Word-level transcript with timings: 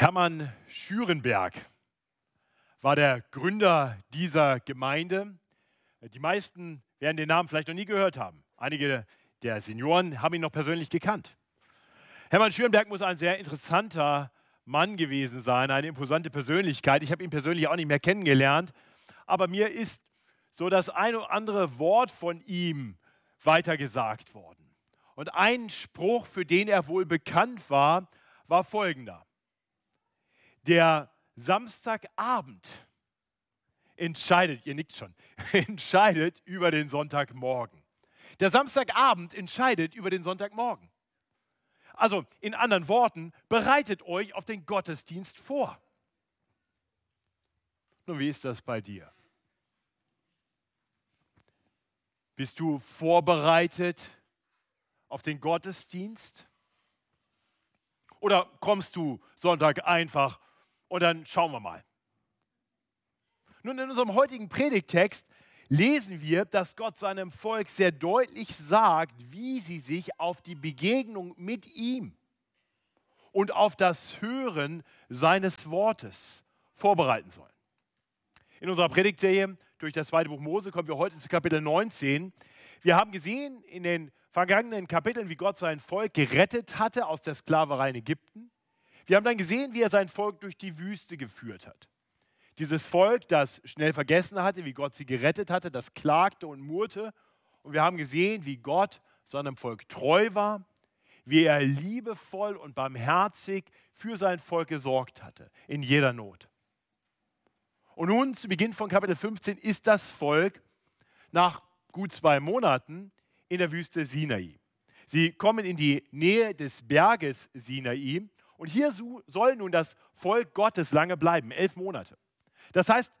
Hermann 0.00 0.52
Schürenberg 0.68 1.54
war 2.82 2.94
der 2.94 3.20
Gründer 3.32 3.98
dieser 4.14 4.60
Gemeinde. 4.60 5.36
Die 6.00 6.20
meisten 6.20 6.84
werden 7.00 7.16
den 7.16 7.26
Namen 7.26 7.48
vielleicht 7.48 7.66
noch 7.66 7.74
nie 7.74 7.84
gehört 7.84 8.16
haben. 8.16 8.44
Einige 8.56 9.04
der 9.42 9.60
Senioren 9.60 10.22
haben 10.22 10.34
ihn 10.34 10.42
noch 10.42 10.52
persönlich 10.52 10.88
gekannt. 10.88 11.36
Hermann 12.30 12.52
Schürenberg 12.52 12.88
muss 12.88 13.02
ein 13.02 13.16
sehr 13.16 13.40
interessanter 13.40 14.30
Mann 14.64 14.96
gewesen 14.96 15.42
sein, 15.42 15.72
eine 15.72 15.88
imposante 15.88 16.30
Persönlichkeit. 16.30 17.02
Ich 17.02 17.10
habe 17.10 17.24
ihn 17.24 17.30
persönlich 17.30 17.66
auch 17.66 17.74
nicht 17.74 17.88
mehr 17.88 17.98
kennengelernt, 17.98 18.70
aber 19.26 19.48
mir 19.48 19.68
ist 19.68 20.00
so 20.52 20.68
das 20.68 20.90
ein 20.90 21.16
oder 21.16 21.32
andere 21.32 21.80
Wort 21.80 22.12
von 22.12 22.40
ihm 22.42 22.98
weitergesagt 23.42 24.32
worden. 24.32 24.76
Und 25.16 25.34
ein 25.34 25.68
Spruch, 25.70 26.24
für 26.24 26.46
den 26.46 26.68
er 26.68 26.86
wohl 26.86 27.04
bekannt 27.04 27.68
war, 27.68 28.08
war 28.46 28.62
folgender 28.62 29.27
der 30.68 31.10
Samstagabend 31.34 32.86
entscheidet, 33.96 34.64
ihr 34.66 34.74
nickt 34.74 34.92
schon, 34.92 35.14
entscheidet 35.52 36.40
über 36.44 36.70
den 36.70 36.88
Sonntagmorgen. 36.88 37.82
Der 38.40 38.50
Samstagabend 38.50 39.34
entscheidet 39.34 39.94
über 39.94 40.10
den 40.10 40.22
Sonntagmorgen. 40.22 40.90
Also 41.94 42.24
in 42.40 42.54
anderen 42.54 42.86
Worten, 42.86 43.32
bereitet 43.48 44.02
euch 44.02 44.34
auf 44.34 44.44
den 44.44 44.66
Gottesdienst 44.66 45.38
vor. 45.38 45.80
Nun, 48.06 48.20
wie 48.20 48.28
ist 48.28 48.44
das 48.44 48.62
bei 48.62 48.80
dir? 48.80 49.12
Bist 52.36 52.60
du 52.60 52.78
vorbereitet 52.78 54.08
auf 55.08 55.22
den 55.22 55.40
Gottesdienst? 55.40 56.46
Oder 58.20 58.48
kommst 58.60 58.94
du 58.94 59.20
Sonntag 59.40 59.84
einfach 59.84 60.38
und 60.88 61.02
dann 61.02 61.24
schauen 61.26 61.52
wir 61.52 61.60
mal. 61.60 61.84
Nun, 63.62 63.78
in 63.78 63.90
unserem 63.90 64.14
heutigen 64.14 64.48
Predigtext 64.48 65.26
lesen 65.68 66.20
wir, 66.20 66.44
dass 66.44 66.76
Gott 66.76 66.98
seinem 66.98 67.30
Volk 67.30 67.68
sehr 67.68 67.92
deutlich 67.92 68.54
sagt, 68.54 69.14
wie 69.30 69.60
sie 69.60 69.78
sich 69.78 70.18
auf 70.18 70.40
die 70.42 70.54
Begegnung 70.54 71.34
mit 71.36 71.66
ihm 71.66 72.16
und 73.32 73.52
auf 73.52 73.76
das 73.76 74.20
Hören 74.22 74.82
seines 75.08 75.70
Wortes 75.70 76.44
vorbereiten 76.72 77.30
sollen. 77.30 77.52
In 78.60 78.70
unserer 78.70 78.88
Predigtserie 78.88 79.56
durch 79.78 79.92
das 79.92 80.08
zweite 80.08 80.28
Buch 80.28 80.40
Mose 80.40 80.70
kommen 80.70 80.88
wir 80.88 80.96
heute 80.96 81.16
zu 81.16 81.28
Kapitel 81.28 81.60
19. 81.60 82.32
Wir 82.80 82.96
haben 82.96 83.12
gesehen 83.12 83.62
in 83.64 83.82
den 83.82 84.10
vergangenen 84.30 84.88
Kapiteln, 84.88 85.28
wie 85.28 85.36
Gott 85.36 85.58
sein 85.58 85.78
Volk 85.78 86.14
gerettet 86.14 86.78
hatte 86.78 87.06
aus 87.06 87.22
der 87.22 87.34
Sklaverei 87.34 87.90
in 87.90 87.96
Ägypten. 87.96 88.50
Wir 89.08 89.16
haben 89.16 89.24
dann 89.24 89.38
gesehen, 89.38 89.72
wie 89.72 89.80
er 89.80 89.88
sein 89.88 90.06
Volk 90.06 90.38
durch 90.40 90.58
die 90.58 90.78
Wüste 90.78 91.16
geführt 91.16 91.66
hat. 91.66 91.88
Dieses 92.58 92.86
Volk, 92.86 93.26
das 93.28 93.62
schnell 93.64 93.94
vergessen 93.94 94.42
hatte, 94.42 94.66
wie 94.66 94.74
Gott 94.74 94.94
sie 94.94 95.06
gerettet 95.06 95.48
hatte, 95.48 95.70
das 95.70 95.94
klagte 95.94 96.46
und 96.46 96.60
murrte. 96.60 97.14
Und 97.62 97.72
wir 97.72 97.80
haben 97.82 97.96
gesehen, 97.96 98.44
wie 98.44 98.58
Gott 98.58 99.00
seinem 99.24 99.56
Volk 99.56 99.88
treu 99.88 100.28
war, 100.34 100.66
wie 101.24 101.44
er 101.44 101.60
liebevoll 101.60 102.56
und 102.56 102.74
barmherzig 102.74 103.64
für 103.94 104.18
sein 104.18 104.38
Volk 104.38 104.68
gesorgt 104.68 105.22
hatte, 105.22 105.50
in 105.68 105.82
jeder 105.82 106.12
Not. 106.12 106.50
Und 107.94 108.08
nun, 108.10 108.34
zu 108.34 108.46
Beginn 108.46 108.74
von 108.74 108.90
Kapitel 108.90 109.16
15, 109.16 109.56
ist 109.56 109.86
das 109.86 110.12
Volk 110.12 110.62
nach 111.32 111.62
gut 111.92 112.12
zwei 112.12 112.40
Monaten 112.40 113.10
in 113.48 113.56
der 113.56 113.72
Wüste 113.72 114.04
Sinai. 114.04 114.60
Sie 115.06 115.32
kommen 115.32 115.64
in 115.64 115.78
die 115.78 116.04
Nähe 116.10 116.54
des 116.54 116.82
Berges 116.82 117.48
Sinai 117.54 118.28
und 118.58 118.66
hier 118.68 118.90
soll 118.90 119.56
nun 119.56 119.72
das 119.72 119.96
Volk 120.12 120.52
Gottes 120.52 120.92
lange 120.92 121.16
bleiben, 121.16 121.50
elf 121.52 121.76
Monate. 121.76 122.18
Das 122.72 122.88
heißt, 122.88 123.12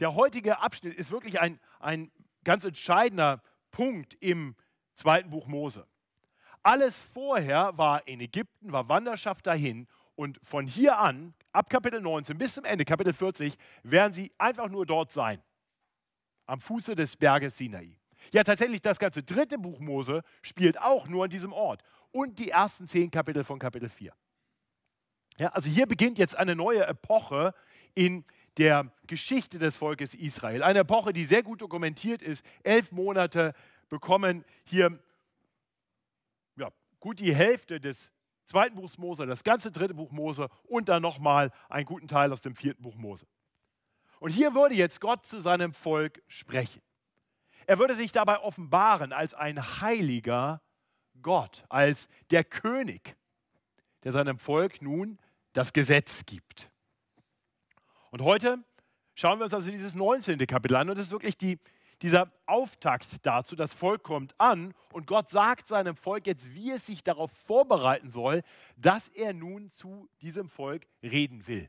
der 0.00 0.14
heutige 0.14 0.60
Abschnitt 0.60 0.94
ist 0.94 1.10
wirklich 1.10 1.40
ein, 1.40 1.58
ein 1.78 2.10
ganz 2.44 2.64
entscheidender 2.64 3.42
Punkt 3.70 4.14
im 4.20 4.56
zweiten 4.94 5.30
Buch 5.30 5.46
Mose. 5.46 5.86
Alles 6.62 7.04
vorher 7.04 7.78
war 7.78 8.06
in 8.06 8.20
Ägypten, 8.20 8.72
war 8.72 8.88
Wanderschaft 8.88 9.46
dahin 9.46 9.86
und 10.16 10.38
von 10.42 10.66
hier 10.66 10.98
an, 10.98 11.34
ab 11.52 11.70
Kapitel 11.70 12.00
19 12.00 12.36
bis 12.36 12.54
zum 12.54 12.64
Ende, 12.64 12.84
Kapitel 12.84 13.12
40, 13.12 13.56
werden 13.84 14.12
sie 14.12 14.32
einfach 14.38 14.68
nur 14.68 14.84
dort 14.84 15.12
sein, 15.12 15.40
am 16.46 16.60
Fuße 16.60 16.94
des 16.94 17.16
Berges 17.16 17.56
Sinai. 17.56 17.96
Ja, 18.32 18.42
tatsächlich, 18.42 18.82
das 18.82 18.98
ganze 18.98 19.22
dritte 19.22 19.56
Buch 19.56 19.78
Mose 19.78 20.22
spielt 20.42 20.80
auch 20.80 21.08
nur 21.08 21.24
an 21.24 21.30
diesem 21.30 21.52
Ort 21.52 21.82
und 22.10 22.38
die 22.38 22.50
ersten 22.50 22.86
zehn 22.86 23.10
Kapitel 23.10 23.44
von 23.44 23.58
Kapitel 23.58 23.88
4. 23.88 24.12
Ja, 25.40 25.48
also 25.52 25.70
hier 25.70 25.86
beginnt 25.86 26.18
jetzt 26.18 26.36
eine 26.36 26.54
neue 26.54 26.86
Epoche 26.86 27.54
in 27.94 28.26
der 28.58 28.92
Geschichte 29.06 29.58
des 29.58 29.78
Volkes 29.78 30.12
Israel. 30.12 30.62
Eine 30.62 30.80
Epoche, 30.80 31.14
die 31.14 31.24
sehr 31.24 31.42
gut 31.42 31.62
dokumentiert 31.62 32.20
ist. 32.20 32.44
Elf 32.62 32.92
Monate 32.92 33.54
bekommen 33.88 34.44
hier 34.64 34.98
ja, 36.56 36.68
gut 37.00 37.20
die 37.20 37.34
Hälfte 37.34 37.80
des 37.80 38.12
zweiten 38.44 38.76
Buchs 38.76 38.98
Mose, 38.98 39.24
das 39.24 39.42
ganze 39.42 39.72
dritte 39.72 39.94
Buch 39.94 40.10
Mose 40.10 40.50
und 40.64 40.90
dann 40.90 41.00
nochmal 41.00 41.52
einen 41.70 41.86
guten 41.86 42.06
Teil 42.06 42.34
aus 42.34 42.42
dem 42.42 42.54
vierten 42.54 42.82
Buch 42.82 42.96
Mose. 42.96 43.26
Und 44.18 44.32
hier 44.32 44.52
würde 44.52 44.74
jetzt 44.74 45.00
Gott 45.00 45.24
zu 45.24 45.40
seinem 45.40 45.72
Volk 45.72 46.22
sprechen. 46.28 46.82
Er 47.66 47.78
würde 47.78 47.94
sich 47.94 48.12
dabei 48.12 48.40
offenbaren 48.40 49.14
als 49.14 49.32
ein 49.32 49.80
heiliger 49.80 50.60
Gott, 51.22 51.64
als 51.70 52.10
der 52.30 52.44
König, 52.44 53.16
der 54.04 54.12
seinem 54.12 54.36
Volk 54.36 54.82
nun 54.82 55.18
das 55.52 55.72
Gesetz 55.72 56.24
gibt. 56.26 56.70
Und 58.10 58.22
heute 58.22 58.58
schauen 59.14 59.38
wir 59.38 59.44
uns 59.44 59.54
also 59.54 59.70
dieses 59.70 59.94
19. 59.94 60.38
Kapitel 60.46 60.76
an 60.76 60.90
und 60.90 60.98
das 60.98 61.06
ist 61.06 61.12
wirklich 61.12 61.36
die, 61.36 61.58
dieser 62.02 62.32
Auftakt 62.46 63.24
dazu. 63.24 63.56
Das 63.56 63.74
Volk 63.74 64.02
kommt 64.02 64.34
an 64.38 64.74
und 64.92 65.06
Gott 65.06 65.30
sagt 65.30 65.66
seinem 65.66 65.96
Volk 65.96 66.26
jetzt, 66.26 66.54
wie 66.54 66.70
es 66.70 66.86
sich 66.86 67.02
darauf 67.02 67.30
vorbereiten 67.30 68.10
soll, 68.10 68.42
dass 68.76 69.08
er 69.08 69.32
nun 69.32 69.70
zu 69.70 70.08
diesem 70.20 70.48
Volk 70.48 70.86
reden 71.02 71.46
will. 71.46 71.68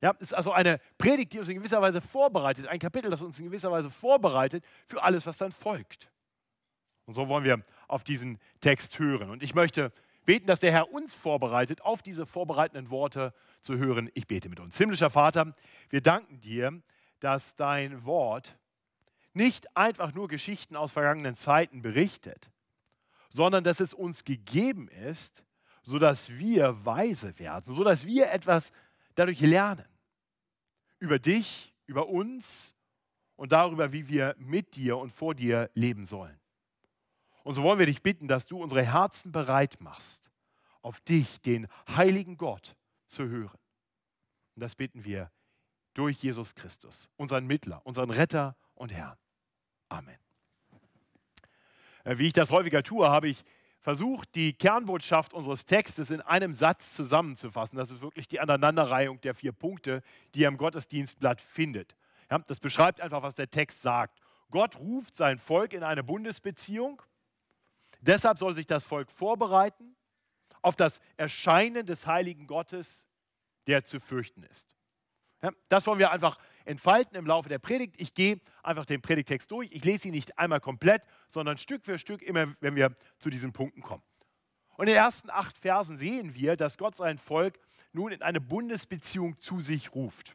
Ja, 0.00 0.14
es 0.20 0.28
ist 0.28 0.34
also 0.34 0.52
eine 0.52 0.80
Predigt, 0.96 1.32
die 1.32 1.40
uns 1.40 1.48
in 1.48 1.56
gewisser 1.56 1.82
Weise 1.82 2.00
vorbereitet, 2.00 2.68
ein 2.68 2.78
Kapitel, 2.78 3.10
das 3.10 3.20
uns 3.20 3.38
in 3.40 3.46
gewisser 3.46 3.72
Weise 3.72 3.90
vorbereitet 3.90 4.64
für 4.86 5.02
alles, 5.02 5.26
was 5.26 5.38
dann 5.38 5.50
folgt. 5.50 6.08
Und 7.06 7.14
so 7.14 7.26
wollen 7.26 7.42
wir 7.42 7.64
auf 7.88 8.04
diesen 8.04 8.38
Text 8.60 8.98
hören. 8.98 9.30
Und 9.30 9.42
ich 9.42 9.54
möchte 9.54 9.92
beten, 10.28 10.46
dass 10.46 10.60
der 10.60 10.72
Herr 10.72 10.92
uns 10.92 11.14
vorbereitet, 11.14 11.80
auf 11.80 12.02
diese 12.02 12.26
vorbereitenden 12.26 12.90
Worte 12.90 13.32
zu 13.62 13.78
hören. 13.78 14.10
Ich 14.12 14.26
bete 14.26 14.50
mit 14.50 14.60
uns. 14.60 14.76
Himmlischer 14.76 15.08
Vater, 15.08 15.56
wir 15.88 16.02
danken 16.02 16.38
dir, 16.42 16.82
dass 17.18 17.56
dein 17.56 18.04
Wort 18.04 18.58
nicht 19.32 19.74
einfach 19.74 20.12
nur 20.12 20.28
Geschichten 20.28 20.76
aus 20.76 20.92
vergangenen 20.92 21.34
Zeiten 21.34 21.80
berichtet, 21.80 22.50
sondern 23.30 23.64
dass 23.64 23.80
es 23.80 23.94
uns 23.94 24.22
gegeben 24.22 24.88
ist, 24.88 25.42
sodass 25.82 26.28
wir 26.36 26.84
weise 26.84 27.38
werden, 27.38 27.72
sodass 27.72 28.04
wir 28.04 28.30
etwas 28.30 28.70
dadurch 29.14 29.40
lernen. 29.40 29.86
Über 30.98 31.18
dich, 31.18 31.72
über 31.86 32.06
uns 32.06 32.74
und 33.36 33.52
darüber, 33.52 33.92
wie 33.92 34.08
wir 34.08 34.36
mit 34.36 34.76
dir 34.76 34.98
und 34.98 35.10
vor 35.10 35.34
dir 35.34 35.70
leben 35.72 36.04
sollen. 36.04 36.38
Und 37.48 37.54
so 37.54 37.62
wollen 37.62 37.78
wir 37.78 37.86
dich 37.86 38.02
bitten, 38.02 38.28
dass 38.28 38.44
du 38.44 38.62
unsere 38.62 38.84
Herzen 38.84 39.32
bereit 39.32 39.80
machst, 39.80 40.30
auf 40.82 41.00
dich, 41.00 41.40
den 41.40 41.66
heiligen 41.88 42.36
Gott, 42.36 42.76
zu 43.06 43.26
hören. 43.26 43.58
Und 44.54 44.60
das 44.60 44.74
bitten 44.74 45.02
wir 45.02 45.32
durch 45.94 46.18
Jesus 46.18 46.54
Christus, 46.54 47.08
unseren 47.16 47.46
Mittler, 47.46 47.80
unseren 47.86 48.10
Retter 48.10 48.54
und 48.74 48.92
Herrn. 48.92 49.16
Amen. 49.88 50.18
Äh, 52.04 52.18
wie 52.18 52.26
ich 52.26 52.34
das 52.34 52.50
häufiger 52.50 52.82
tue, 52.82 53.08
habe 53.08 53.28
ich 53.28 53.42
versucht, 53.80 54.34
die 54.34 54.52
Kernbotschaft 54.52 55.32
unseres 55.32 55.64
Textes 55.64 56.10
in 56.10 56.20
einem 56.20 56.52
Satz 56.52 56.92
zusammenzufassen. 56.92 57.78
Das 57.78 57.90
ist 57.90 58.02
wirklich 58.02 58.28
die 58.28 58.40
Aneinanderreihung 58.40 59.22
der 59.22 59.34
vier 59.34 59.52
Punkte, 59.52 60.02
die 60.34 60.40
ihr 60.40 60.48
im 60.48 60.58
Gottesdienstblatt 60.58 61.40
findet. 61.40 61.96
Das 62.46 62.60
beschreibt 62.60 63.00
einfach, 63.00 63.22
was 63.22 63.36
der 63.36 63.48
Text 63.48 63.80
sagt. 63.80 64.20
Gott 64.50 64.76
ruft 64.76 65.14
sein 65.14 65.38
Volk 65.38 65.72
in 65.72 65.82
eine 65.82 66.04
Bundesbeziehung 66.04 67.00
Deshalb 68.00 68.38
soll 68.38 68.54
sich 68.54 68.66
das 68.66 68.84
Volk 68.84 69.10
vorbereiten 69.10 69.96
auf 70.62 70.76
das 70.76 71.00
Erscheinen 71.16 71.86
des 71.86 72.06
heiligen 72.06 72.46
Gottes, 72.46 73.06
der 73.66 73.84
zu 73.84 74.00
fürchten 74.00 74.42
ist. 74.44 74.74
Das 75.68 75.86
wollen 75.86 75.98
wir 75.98 76.10
einfach 76.10 76.38
entfalten 76.64 77.16
im 77.16 77.26
Laufe 77.26 77.48
der 77.48 77.58
Predigt. 77.58 77.94
Ich 77.98 78.14
gehe 78.14 78.40
einfach 78.62 78.84
den 78.84 79.00
Predigtext 79.00 79.50
durch. 79.50 79.70
Ich 79.72 79.84
lese 79.84 80.08
ihn 80.08 80.14
nicht 80.14 80.38
einmal 80.38 80.60
komplett, 80.60 81.02
sondern 81.28 81.58
Stück 81.58 81.84
für 81.84 81.98
Stück, 81.98 82.22
immer 82.22 82.54
wenn 82.60 82.74
wir 82.74 82.96
zu 83.18 83.30
diesen 83.30 83.52
Punkten 83.52 83.80
kommen. 83.80 84.02
Und 84.76 84.86
in 84.86 84.94
den 84.94 84.96
ersten 84.96 85.30
acht 85.30 85.56
Versen 85.56 85.96
sehen 85.96 86.34
wir, 86.34 86.56
dass 86.56 86.78
Gott 86.78 86.96
sein 86.96 87.18
Volk 87.18 87.58
nun 87.92 88.12
in 88.12 88.22
eine 88.22 88.40
Bundesbeziehung 88.40 89.38
zu 89.38 89.60
sich 89.60 89.94
ruft. 89.94 90.34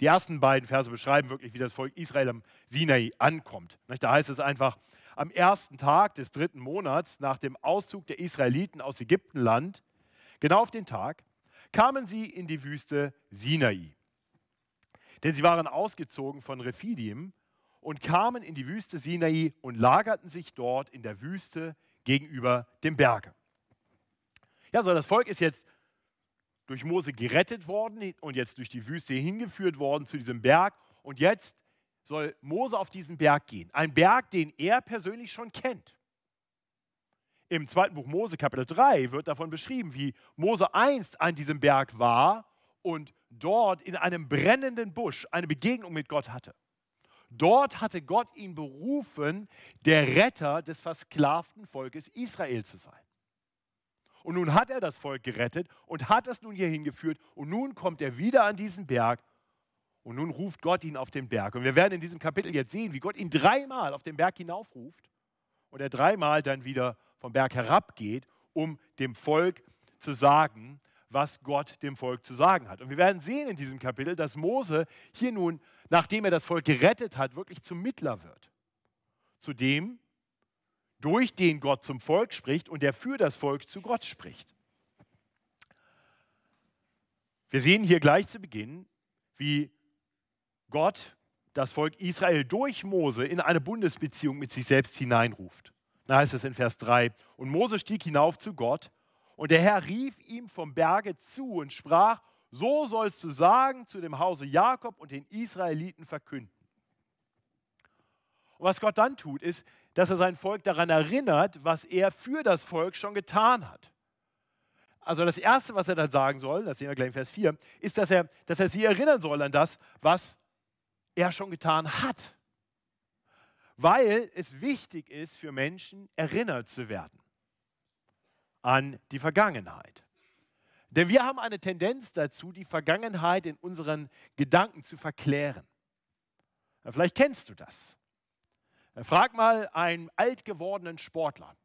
Die 0.00 0.06
ersten 0.06 0.40
beiden 0.40 0.66
Verse 0.66 0.90
beschreiben 0.90 1.28
wirklich, 1.28 1.54
wie 1.54 1.58
das 1.58 1.72
Volk 1.72 1.96
Israel 1.96 2.28
am 2.28 2.42
Sinai 2.68 3.12
ankommt. 3.18 3.78
Da 4.00 4.12
heißt 4.12 4.28
es 4.28 4.40
einfach, 4.40 4.76
am 5.16 5.30
ersten 5.30 5.76
Tag 5.76 6.14
des 6.14 6.30
dritten 6.30 6.60
Monats 6.60 7.20
nach 7.20 7.38
dem 7.38 7.56
Auszug 7.56 8.06
der 8.06 8.18
Israeliten 8.18 8.80
aus 8.80 9.00
Ägyptenland, 9.00 9.82
genau 10.40 10.60
auf 10.60 10.70
den 10.70 10.86
Tag, 10.86 11.24
kamen 11.72 12.06
sie 12.06 12.26
in 12.26 12.46
die 12.46 12.62
Wüste 12.62 13.12
Sinai. 13.30 13.94
Denn 15.22 15.34
sie 15.34 15.42
waren 15.42 15.66
ausgezogen 15.66 16.42
von 16.42 16.60
Rephidim 16.60 17.32
und 17.80 18.00
kamen 18.00 18.42
in 18.42 18.54
die 18.54 18.66
Wüste 18.66 18.98
Sinai 18.98 19.54
und 19.60 19.76
lagerten 19.76 20.30
sich 20.30 20.54
dort 20.54 20.90
in 20.90 21.02
der 21.02 21.20
Wüste 21.20 21.76
gegenüber 22.04 22.66
dem 22.82 22.96
Berge. 22.96 23.34
Ja, 24.72 24.82
so 24.82 24.92
das 24.92 25.06
Volk 25.06 25.28
ist 25.28 25.40
jetzt 25.40 25.66
durch 26.66 26.84
Mose 26.84 27.12
gerettet 27.12 27.68
worden 27.68 28.14
und 28.20 28.36
jetzt 28.36 28.58
durch 28.58 28.68
die 28.68 28.86
Wüste 28.86 29.14
hingeführt 29.14 29.78
worden 29.78 30.06
zu 30.06 30.16
diesem 30.16 30.40
Berg. 30.40 30.74
Und 31.02 31.20
jetzt 31.20 31.56
soll 32.04 32.36
Mose 32.40 32.78
auf 32.78 32.90
diesen 32.90 33.16
Berg 33.16 33.46
gehen. 33.46 33.70
Ein 33.72 33.92
Berg, 33.92 34.30
den 34.30 34.52
er 34.56 34.80
persönlich 34.80 35.32
schon 35.32 35.50
kennt. 35.50 35.96
Im 37.48 37.68
zweiten 37.68 37.94
Buch 37.94 38.06
Mose, 38.06 38.36
Kapitel 38.36 38.66
3, 38.66 39.12
wird 39.12 39.28
davon 39.28 39.50
beschrieben, 39.50 39.94
wie 39.94 40.14
Mose 40.36 40.72
einst 40.74 41.20
an 41.20 41.34
diesem 41.34 41.60
Berg 41.60 41.98
war 41.98 42.46
und 42.82 43.14
dort 43.30 43.82
in 43.82 43.96
einem 43.96 44.28
brennenden 44.28 44.92
Busch 44.92 45.26
eine 45.30 45.46
Begegnung 45.46 45.92
mit 45.92 46.08
Gott 46.08 46.30
hatte. 46.30 46.54
Dort 47.30 47.80
hatte 47.80 48.00
Gott 48.00 48.34
ihn 48.36 48.54
berufen, 48.54 49.48
der 49.84 50.14
Retter 50.14 50.62
des 50.62 50.80
versklavten 50.80 51.66
Volkes 51.66 52.08
Israel 52.08 52.64
zu 52.64 52.76
sein. 52.76 52.92
Und 54.22 54.36
nun 54.36 54.54
hat 54.54 54.70
er 54.70 54.80
das 54.80 54.96
Volk 54.96 55.22
gerettet 55.22 55.68
und 55.86 56.08
hat 56.08 56.26
es 56.28 56.42
nun 56.42 56.54
hier 56.54 56.68
hingeführt. 56.68 57.18
Und 57.34 57.50
nun 57.50 57.74
kommt 57.74 58.00
er 58.00 58.16
wieder 58.16 58.44
an 58.44 58.56
diesen 58.56 58.86
Berg 58.86 59.20
und 60.04 60.16
nun 60.16 60.30
ruft 60.30 60.62
Gott 60.62 60.84
ihn 60.84 60.96
auf 60.96 61.10
den 61.10 61.28
Berg. 61.28 61.54
Und 61.54 61.64
wir 61.64 61.74
werden 61.74 61.94
in 61.94 62.00
diesem 62.00 62.18
Kapitel 62.18 62.54
jetzt 62.54 62.70
sehen, 62.70 62.92
wie 62.92 63.00
Gott 63.00 63.16
ihn 63.16 63.30
dreimal 63.30 63.94
auf 63.94 64.02
den 64.02 64.16
Berg 64.16 64.36
hinaufruft 64.36 65.10
und 65.70 65.80
er 65.80 65.88
dreimal 65.88 66.42
dann 66.42 66.64
wieder 66.64 66.96
vom 67.18 67.32
Berg 67.32 67.54
herabgeht, 67.54 68.26
um 68.52 68.78
dem 68.98 69.14
Volk 69.14 69.62
zu 69.98 70.12
sagen, 70.12 70.80
was 71.08 71.42
Gott 71.42 71.82
dem 71.82 71.96
Volk 71.96 72.24
zu 72.24 72.34
sagen 72.34 72.68
hat. 72.68 72.82
Und 72.82 72.90
wir 72.90 72.96
werden 72.96 73.20
sehen 73.20 73.48
in 73.48 73.56
diesem 73.56 73.78
Kapitel, 73.78 74.14
dass 74.14 74.36
Mose 74.36 74.86
hier 75.12 75.32
nun, 75.32 75.60
nachdem 75.88 76.24
er 76.24 76.30
das 76.30 76.44
Volk 76.44 76.64
gerettet 76.64 77.16
hat, 77.16 77.34
wirklich 77.34 77.62
zum 77.62 77.80
Mittler 77.80 78.22
wird. 78.22 78.50
Zu 79.38 79.54
dem, 79.54 79.98
durch 81.00 81.34
den 81.34 81.60
Gott 81.60 81.82
zum 81.82 81.98
Volk 81.98 82.34
spricht 82.34 82.68
und 82.68 82.82
der 82.82 82.92
für 82.92 83.16
das 83.16 83.36
Volk 83.36 83.68
zu 83.68 83.80
Gott 83.80 84.04
spricht. 84.04 84.54
Wir 87.48 87.60
sehen 87.60 87.84
hier 87.84 88.00
gleich 88.00 88.26
zu 88.26 88.40
Beginn, 88.40 88.86
wie 89.36 89.70
Gott 90.74 91.16
das 91.52 91.70
Volk 91.70 91.94
Israel 92.00 92.44
durch 92.44 92.82
Mose 92.82 93.24
in 93.24 93.38
eine 93.38 93.60
Bundesbeziehung 93.60 94.36
mit 94.36 94.52
sich 94.52 94.66
selbst 94.66 94.96
hineinruft. 94.96 95.72
Da 96.06 96.16
heißt 96.16 96.34
es 96.34 96.42
in 96.42 96.52
Vers 96.52 96.78
3, 96.78 97.12
und 97.36 97.48
Mose 97.48 97.78
stieg 97.78 98.02
hinauf 98.02 98.38
zu 98.38 98.54
Gott, 98.54 98.90
und 99.36 99.52
der 99.52 99.60
Herr 99.60 99.84
rief 99.86 100.18
ihm 100.26 100.48
vom 100.48 100.74
Berge 100.74 101.16
zu 101.16 101.54
und 101.54 101.72
sprach, 101.72 102.22
so 102.50 102.86
sollst 102.86 103.22
du 103.22 103.30
sagen 103.30 103.86
zu 103.86 104.00
dem 104.00 104.18
Hause 104.18 104.46
Jakob 104.46 104.98
und 104.98 105.12
den 105.12 105.24
Israeliten 105.26 106.06
verkünden. 106.06 106.50
Und 108.58 108.66
was 108.66 108.80
Gott 108.80 108.98
dann 108.98 109.16
tut, 109.16 109.42
ist, 109.42 109.64
dass 109.94 110.10
er 110.10 110.16
sein 110.16 110.34
Volk 110.34 110.64
daran 110.64 110.90
erinnert, 110.90 111.62
was 111.62 111.84
er 111.84 112.10
für 112.10 112.42
das 112.42 112.64
Volk 112.64 112.96
schon 112.96 113.14
getan 113.14 113.70
hat. 113.70 113.92
Also 114.98 115.24
das 115.24 115.38
Erste, 115.38 115.76
was 115.76 115.86
er 115.86 115.94
dann 115.94 116.10
sagen 116.10 116.40
soll, 116.40 116.64
das 116.64 116.78
sehen 116.78 116.88
wir 116.88 116.96
gleich 116.96 117.08
in 117.08 117.12
Vers 117.12 117.30
4, 117.30 117.56
ist, 117.78 117.96
dass 117.96 118.10
er, 118.10 118.28
dass 118.46 118.58
er 118.58 118.68
sie 118.68 118.84
erinnern 118.84 119.20
soll 119.20 119.40
an 119.40 119.52
das, 119.52 119.78
was 120.02 120.36
er 121.14 121.32
schon 121.32 121.50
getan 121.50 122.02
hat. 122.02 122.34
Weil 123.76 124.30
es 124.34 124.60
wichtig 124.60 125.10
ist 125.10 125.36
für 125.36 125.52
Menschen, 125.52 126.08
erinnert 126.16 126.68
zu 126.68 126.88
werden 126.88 127.18
an 128.62 128.98
die 129.10 129.18
Vergangenheit. 129.18 130.04
Denn 130.90 131.08
wir 131.08 131.24
haben 131.24 131.38
eine 131.38 131.58
Tendenz 131.58 132.12
dazu, 132.12 132.52
die 132.52 132.64
Vergangenheit 132.64 133.46
in 133.46 133.56
unseren 133.56 134.08
Gedanken 134.36 134.84
zu 134.84 134.96
verklären. 134.96 135.66
Vielleicht 136.84 137.16
kennst 137.16 137.48
du 137.48 137.54
das. 137.54 137.96
Frag 139.02 139.34
mal 139.34 139.68
einen 139.72 140.08
alt 140.16 140.44
gewordenen 140.44 140.98
Sportler. 140.98 141.56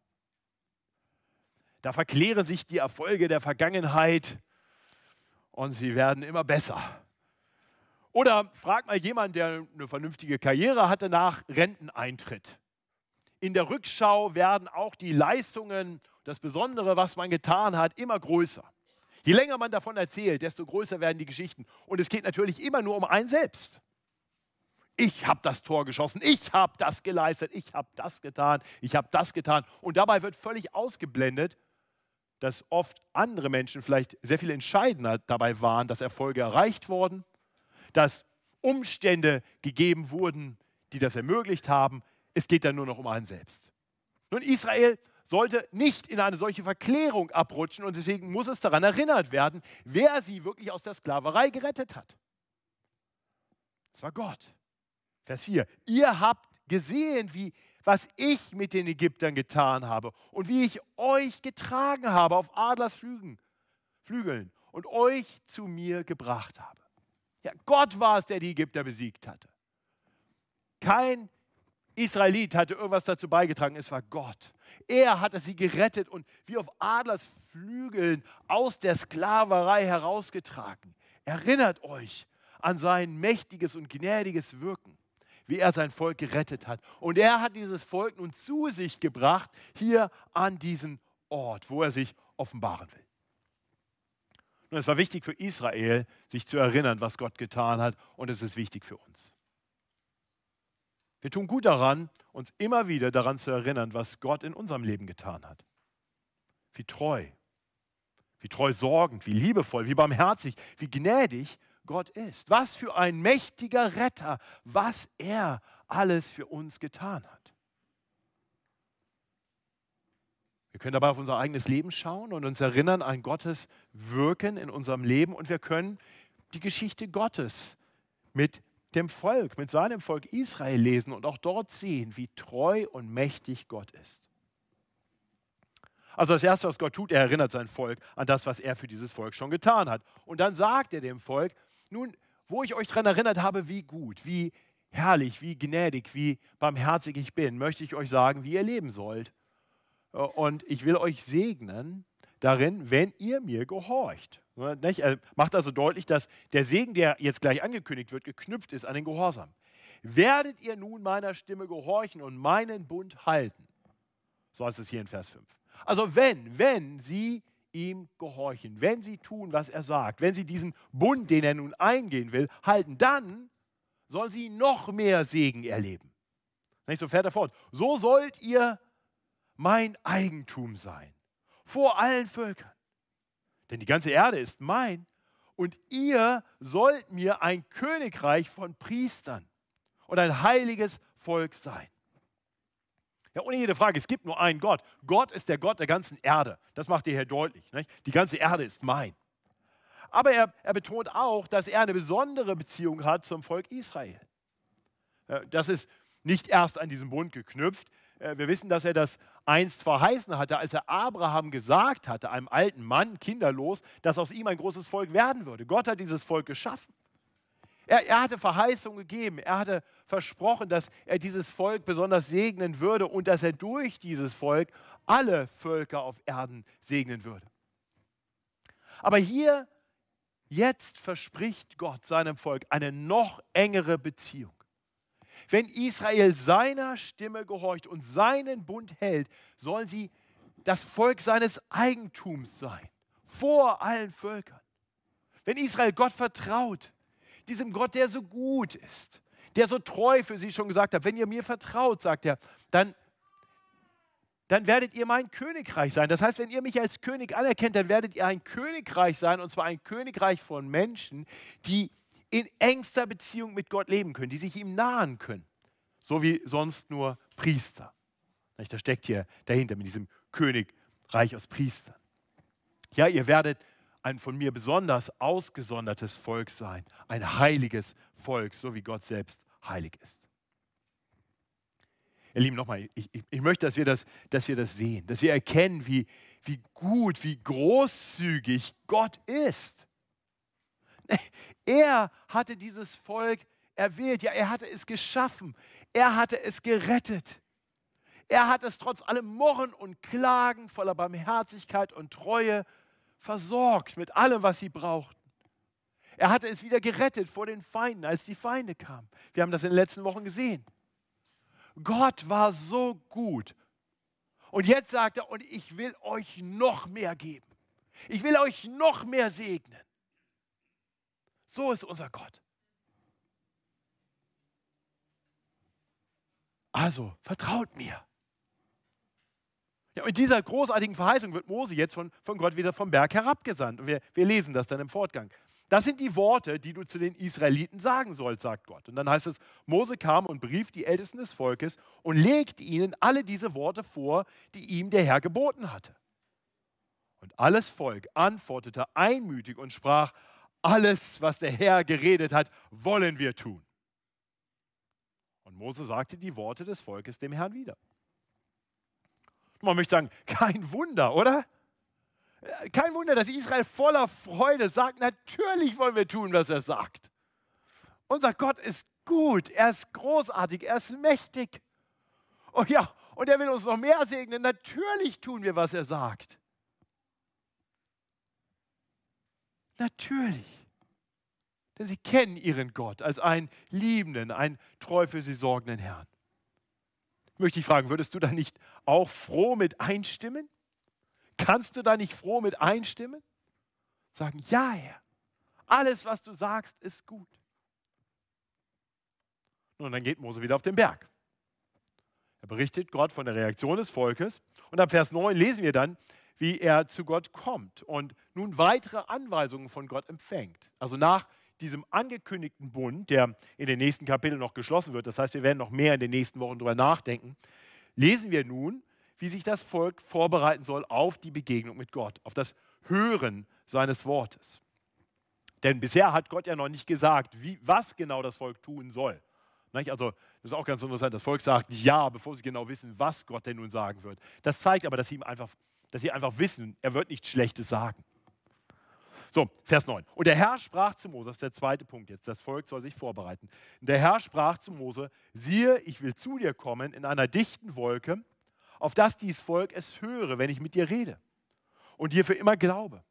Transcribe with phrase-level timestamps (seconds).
[1.81, 4.39] Da verklären sich die Erfolge der Vergangenheit
[5.51, 6.81] und sie werden immer besser.
[8.11, 12.57] Oder frag mal jemanden, der eine vernünftige Karriere hatte nach Renteneintritt.
[13.39, 18.63] In der Rückschau werden auch die Leistungen, das Besondere, was man getan hat, immer größer.
[19.23, 21.65] Je länger man davon erzählt, desto größer werden die Geschichten.
[21.85, 23.81] Und es geht natürlich immer nur um einen selbst
[24.99, 29.07] ich habe das Tor geschossen, ich habe das geleistet, ich habe das getan, ich habe
[29.11, 29.65] das getan.
[29.81, 31.57] Und dabei wird völlig ausgeblendet,
[32.39, 37.23] dass oft andere Menschen vielleicht sehr viel entscheidender dabei waren, dass Erfolge erreicht wurden,
[37.93, 38.25] dass
[38.61, 40.57] Umstände gegeben wurden,
[40.93, 42.03] die das ermöglicht haben.
[42.33, 43.71] Es geht dann nur noch um einen selbst.
[44.31, 44.97] Nun, Israel
[45.27, 50.21] sollte nicht in eine solche Verklärung abrutschen und deswegen muss es daran erinnert werden, wer
[50.21, 52.17] sie wirklich aus der Sklaverei gerettet hat.
[53.93, 54.55] Es war Gott.
[55.25, 55.67] Vers 4.
[55.85, 57.53] Ihr habt gesehen, wie,
[57.83, 62.95] was ich mit den Ägyptern getan habe und wie ich euch getragen habe auf Adlers
[62.95, 63.39] Flügen,
[64.01, 66.79] Flügeln und euch zu mir gebracht habe.
[67.43, 69.47] Ja, Gott war es, der die Ägypter besiegt hatte.
[70.79, 71.29] Kein
[71.95, 74.53] Israelit hatte irgendwas dazu beigetragen, es war Gott.
[74.87, 80.95] Er hatte sie gerettet und wie auf Adlers Flügeln aus der Sklaverei herausgetragen.
[81.25, 82.27] Erinnert euch
[82.59, 84.97] an sein mächtiges und gnädiges Wirken
[85.49, 86.79] wie er sein Volk gerettet hat.
[86.99, 91.89] Und er hat dieses Volk nun zu sich gebracht, hier an diesen Ort, wo er
[91.89, 93.03] sich offenbaren will.
[94.71, 98.41] Nun, es war wichtig für Israel, sich zu erinnern, was Gott getan hat, und es
[98.41, 99.33] ist wichtig für uns.
[101.21, 105.05] Wir tun gut daran, uns immer wieder daran zu erinnern, was Gott in unserem Leben
[105.05, 105.65] getan hat.
[106.73, 107.25] Wie treu,
[108.39, 112.49] wie treu sorgend, wie liebevoll, wie barmherzig, wie gnädig Gott ist.
[112.49, 117.38] Was für ein mächtiger Retter, was er alles für uns getan hat.
[120.71, 124.69] Wir können dabei auf unser eigenes Leben schauen und uns erinnern an Gottes Wirken in
[124.69, 125.97] unserem Leben und wir können
[126.53, 127.77] die Geschichte Gottes
[128.33, 128.61] mit
[128.95, 133.67] dem Volk, mit seinem Volk Israel lesen und auch dort sehen, wie treu und mächtig
[133.67, 134.29] Gott ist.
[136.15, 138.87] Also das Erste, was Gott tut, er erinnert sein Volk an das, was er für
[138.87, 140.01] dieses Volk schon getan hat.
[140.25, 141.53] Und dann sagt er dem Volk,
[141.91, 142.15] nun,
[142.47, 144.51] wo ich euch daran erinnert habe, wie gut, wie
[144.89, 149.31] herrlich, wie gnädig, wie barmherzig ich bin, möchte ich euch sagen, wie ihr leben sollt.
[150.13, 152.05] Äh, und ich will euch segnen
[152.39, 154.41] darin, wenn ihr mir gehorcht.
[154.55, 158.93] Er macht also deutlich, dass der Segen, der jetzt gleich angekündigt wird, geknüpft ist an
[158.93, 159.49] den Gehorsam.
[160.03, 163.67] Werdet ihr nun meiner Stimme gehorchen und meinen Bund halten?
[164.51, 165.43] So heißt es hier in Vers 5.
[165.85, 170.73] Also wenn, wenn sie ihm gehorchen, wenn sie tun, was er sagt, wenn sie diesen
[170.91, 173.49] Bund, den er nun eingehen will, halten, dann
[174.07, 176.11] sollen sie noch mehr Segen erleben.
[176.95, 177.53] So fährt er fort.
[177.71, 178.79] So sollt ihr
[179.59, 181.13] mein Eigentum sein,
[181.65, 182.71] vor allen Völkern.
[183.69, 185.05] Denn die ganze Erde ist mein
[185.57, 189.45] und ihr sollt mir ein Königreich von Priestern
[190.07, 191.89] und ein heiliges Volk sein.
[193.33, 194.81] Ja, ohne jede Frage, es gibt nur einen Gott.
[195.05, 196.57] Gott ist der Gott der ganzen Erde.
[196.73, 197.69] Das macht er hier deutlich.
[197.73, 197.89] Nicht?
[198.05, 199.13] Die ganze Erde ist mein.
[200.09, 204.21] Aber er, er betont auch, dass er eine besondere Beziehung hat zum Volk Israel.
[205.49, 205.89] Das ist
[206.23, 207.89] nicht erst an diesen Bund geknüpft.
[208.19, 212.47] Äh, wir wissen, dass er das einst verheißen hatte, als er Abraham gesagt hatte, einem
[212.47, 215.65] alten Mann, kinderlos, dass aus ihm ein großes Volk werden würde.
[215.65, 216.93] Gott hat dieses Volk geschaffen.
[217.87, 219.39] Er, er hatte Verheißung gegeben.
[219.39, 224.33] Er hatte versprochen, dass er dieses Volk besonders segnen würde und dass er durch dieses
[224.33, 224.69] Volk
[225.07, 227.47] alle Völker auf Erden segnen würde.
[229.01, 229.67] Aber hier,
[230.49, 234.53] jetzt verspricht Gott seinem Volk eine noch engere Beziehung.
[235.49, 239.27] Wenn Israel seiner Stimme gehorcht und seinen Bund hält,
[239.57, 240.11] sollen sie
[240.63, 242.87] das Volk seines Eigentums sein,
[243.25, 244.59] vor allen Völkern.
[245.45, 246.91] Wenn Israel Gott vertraut,
[247.47, 249.21] diesem Gott, der so gut ist,
[249.55, 252.37] der so treu für sie schon gesagt hat, wenn ihr mir vertraut, sagt er,
[252.69, 252.93] dann,
[254.47, 256.07] dann werdet ihr mein Königreich sein.
[256.09, 259.49] Das heißt, wenn ihr mich als König anerkennt, dann werdet ihr ein Königreich sein, und
[259.49, 261.25] zwar ein Königreich von Menschen,
[261.65, 261.89] die
[262.29, 265.45] in engster Beziehung mit Gott leben können, die sich ihm nahen können,
[266.03, 267.93] so wie sonst nur Priester.
[268.57, 271.95] Da steckt hier dahinter mit diesem Königreich aus Priestern.
[272.93, 273.57] Ja, ihr werdet
[274.01, 279.97] ein von mir besonders ausgesondertes Volk sein, ein heiliges Volk, so wie Gott selbst heilig
[280.01, 280.19] ist.
[282.33, 285.21] Ihr Lieben, nochmal, ich, ich, ich, möchte, dass wir das, dass wir das sehen, dass
[285.21, 286.05] wir erkennen, wie,
[286.43, 289.87] wie gut, wie großzügig Gott ist.
[291.65, 293.41] Er hatte dieses Volk
[293.75, 295.55] erwählt, ja, er hatte es geschaffen,
[295.93, 297.39] er hatte es gerettet.
[298.27, 302.65] Er hat es trotz allem Murren und Klagen voller Barmherzigkeit und Treue
[303.17, 305.19] versorgt mit allem, was sie brauchten.
[306.17, 309.09] Er hatte es wieder gerettet vor den Feinden, als die Feinde kamen.
[309.33, 310.65] Wir haben das in den letzten Wochen gesehen.
[311.81, 313.55] Gott war so gut.
[314.51, 317.45] Und jetzt sagt er, und ich will euch noch mehr geben.
[318.07, 319.79] Ich will euch noch mehr segnen.
[321.49, 322.41] So ist unser Gott.
[326.71, 328.05] Also vertraut mir.
[329.95, 333.81] Ja, und dieser großartigen Verheißung wird Mose jetzt von, von Gott wieder vom Berg herabgesandt.
[333.81, 335.29] Und wir, wir lesen das dann im Fortgang.
[335.67, 338.87] Das sind die Worte, die du zu den Israeliten sagen sollst, sagt Gott.
[338.87, 342.95] Und dann heißt es, Mose kam und berief die Ältesten des Volkes und legte ihnen
[342.99, 344.25] alle diese Worte vor,
[344.55, 345.95] die ihm der Herr geboten hatte.
[347.21, 350.13] Und alles Volk antwortete einmütig und sprach,
[350.61, 353.61] alles, was der Herr geredet hat, wollen wir tun.
[355.43, 357.77] Und Mose sagte die Worte des Volkes dem Herrn wieder.
[359.61, 361.45] Man möchte sagen, kein Wunder, oder?
[362.71, 367.11] Kein Wunder, dass Israel voller Freude sagt, natürlich wollen wir tun, was er sagt.
[368.07, 371.61] Unser Gott ist gut, er ist großartig, er ist mächtig.
[372.51, 374.41] Und ja, und er will uns noch mehr segnen.
[374.41, 376.39] Natürlich tun wir, was er sagt.
[379.79, 380.45] Natürlich.
[381.77, 386.05] Denn sie kennen ihren Gott als einen liebenden, einen treu für sie sorgenden Herrn
[387.39, 390.49] möchte ich fragen, würdest du da nicht auch froh mit einstimmen?
[391.37, 393.23] Kannst du da nicht froh mit einstimmen?
[394.11, 395.01] Sagen, ja, Herr,
[395.65, 397.27] alles, was du sagst, ist gut.
[399.77, 401.07] Nun, dann geht Mose wieder auf den Berg.
[402.41, 404.41] Er berichtet Gott von der Reaktion des Volkes.
[404.71, 405.97] Und ab Vers 9 lesen wir dann,
[406.39, 410.71] wie er zu Gott kommt und nun weitere Anweisungen von Gott empfängt.
[410.79, 411.27] Also nach
[411.61, 415.57] diesem angekündigten Bund, der in den nächsten Kapiteln noch geschlossen wird, das heißt, wir werden
[415.57, 417.35] noch mehr in den nächsten Wochen darüber nachdenken,
[417.95, 418.81] lesen wir nun,
[419.19, 422.55] wie sich das Volk vorbereiten soll auf die Begegnung mit Gott, auf das
[422.87, 424.61] Hören seines Wortes.
[425.63, 429.21] Denn bisher hat Gott ja noch nicht gesagt, wie, was genau das Volk tun soll.
[429.73, 431.13] Also, das ist auch ganz interessant.
[431.13, 434.19] Das Volk sagt ja, bevor sie genau wissen, was Gott denn nun sagen wird.
[434.41, 435.49] Das zeigt aber, dass sie, einfach,
[435.91, 438.03] dass sie einfach wissen, er wird nichts Schlechtes sagen.
[439.31, 440.05] So, Vers 9.
[440.15, 442.81] Und der Herr sprach zu Mose, das ist der zweite Punkt jetzt, das Volk soll
[442.81, 443.47] sich vorbereiten.
[443.79, 447.75] Und der Herr sprach zu Mose, siehe, ich will zu dir kommen in einer dichten
[447.75, 448.23] Wolke,
[448.79, 451.19] auf dass dies Volk es höre, wenn ich mit dir rede
[451.97, 453.03] und dir für immer glaube.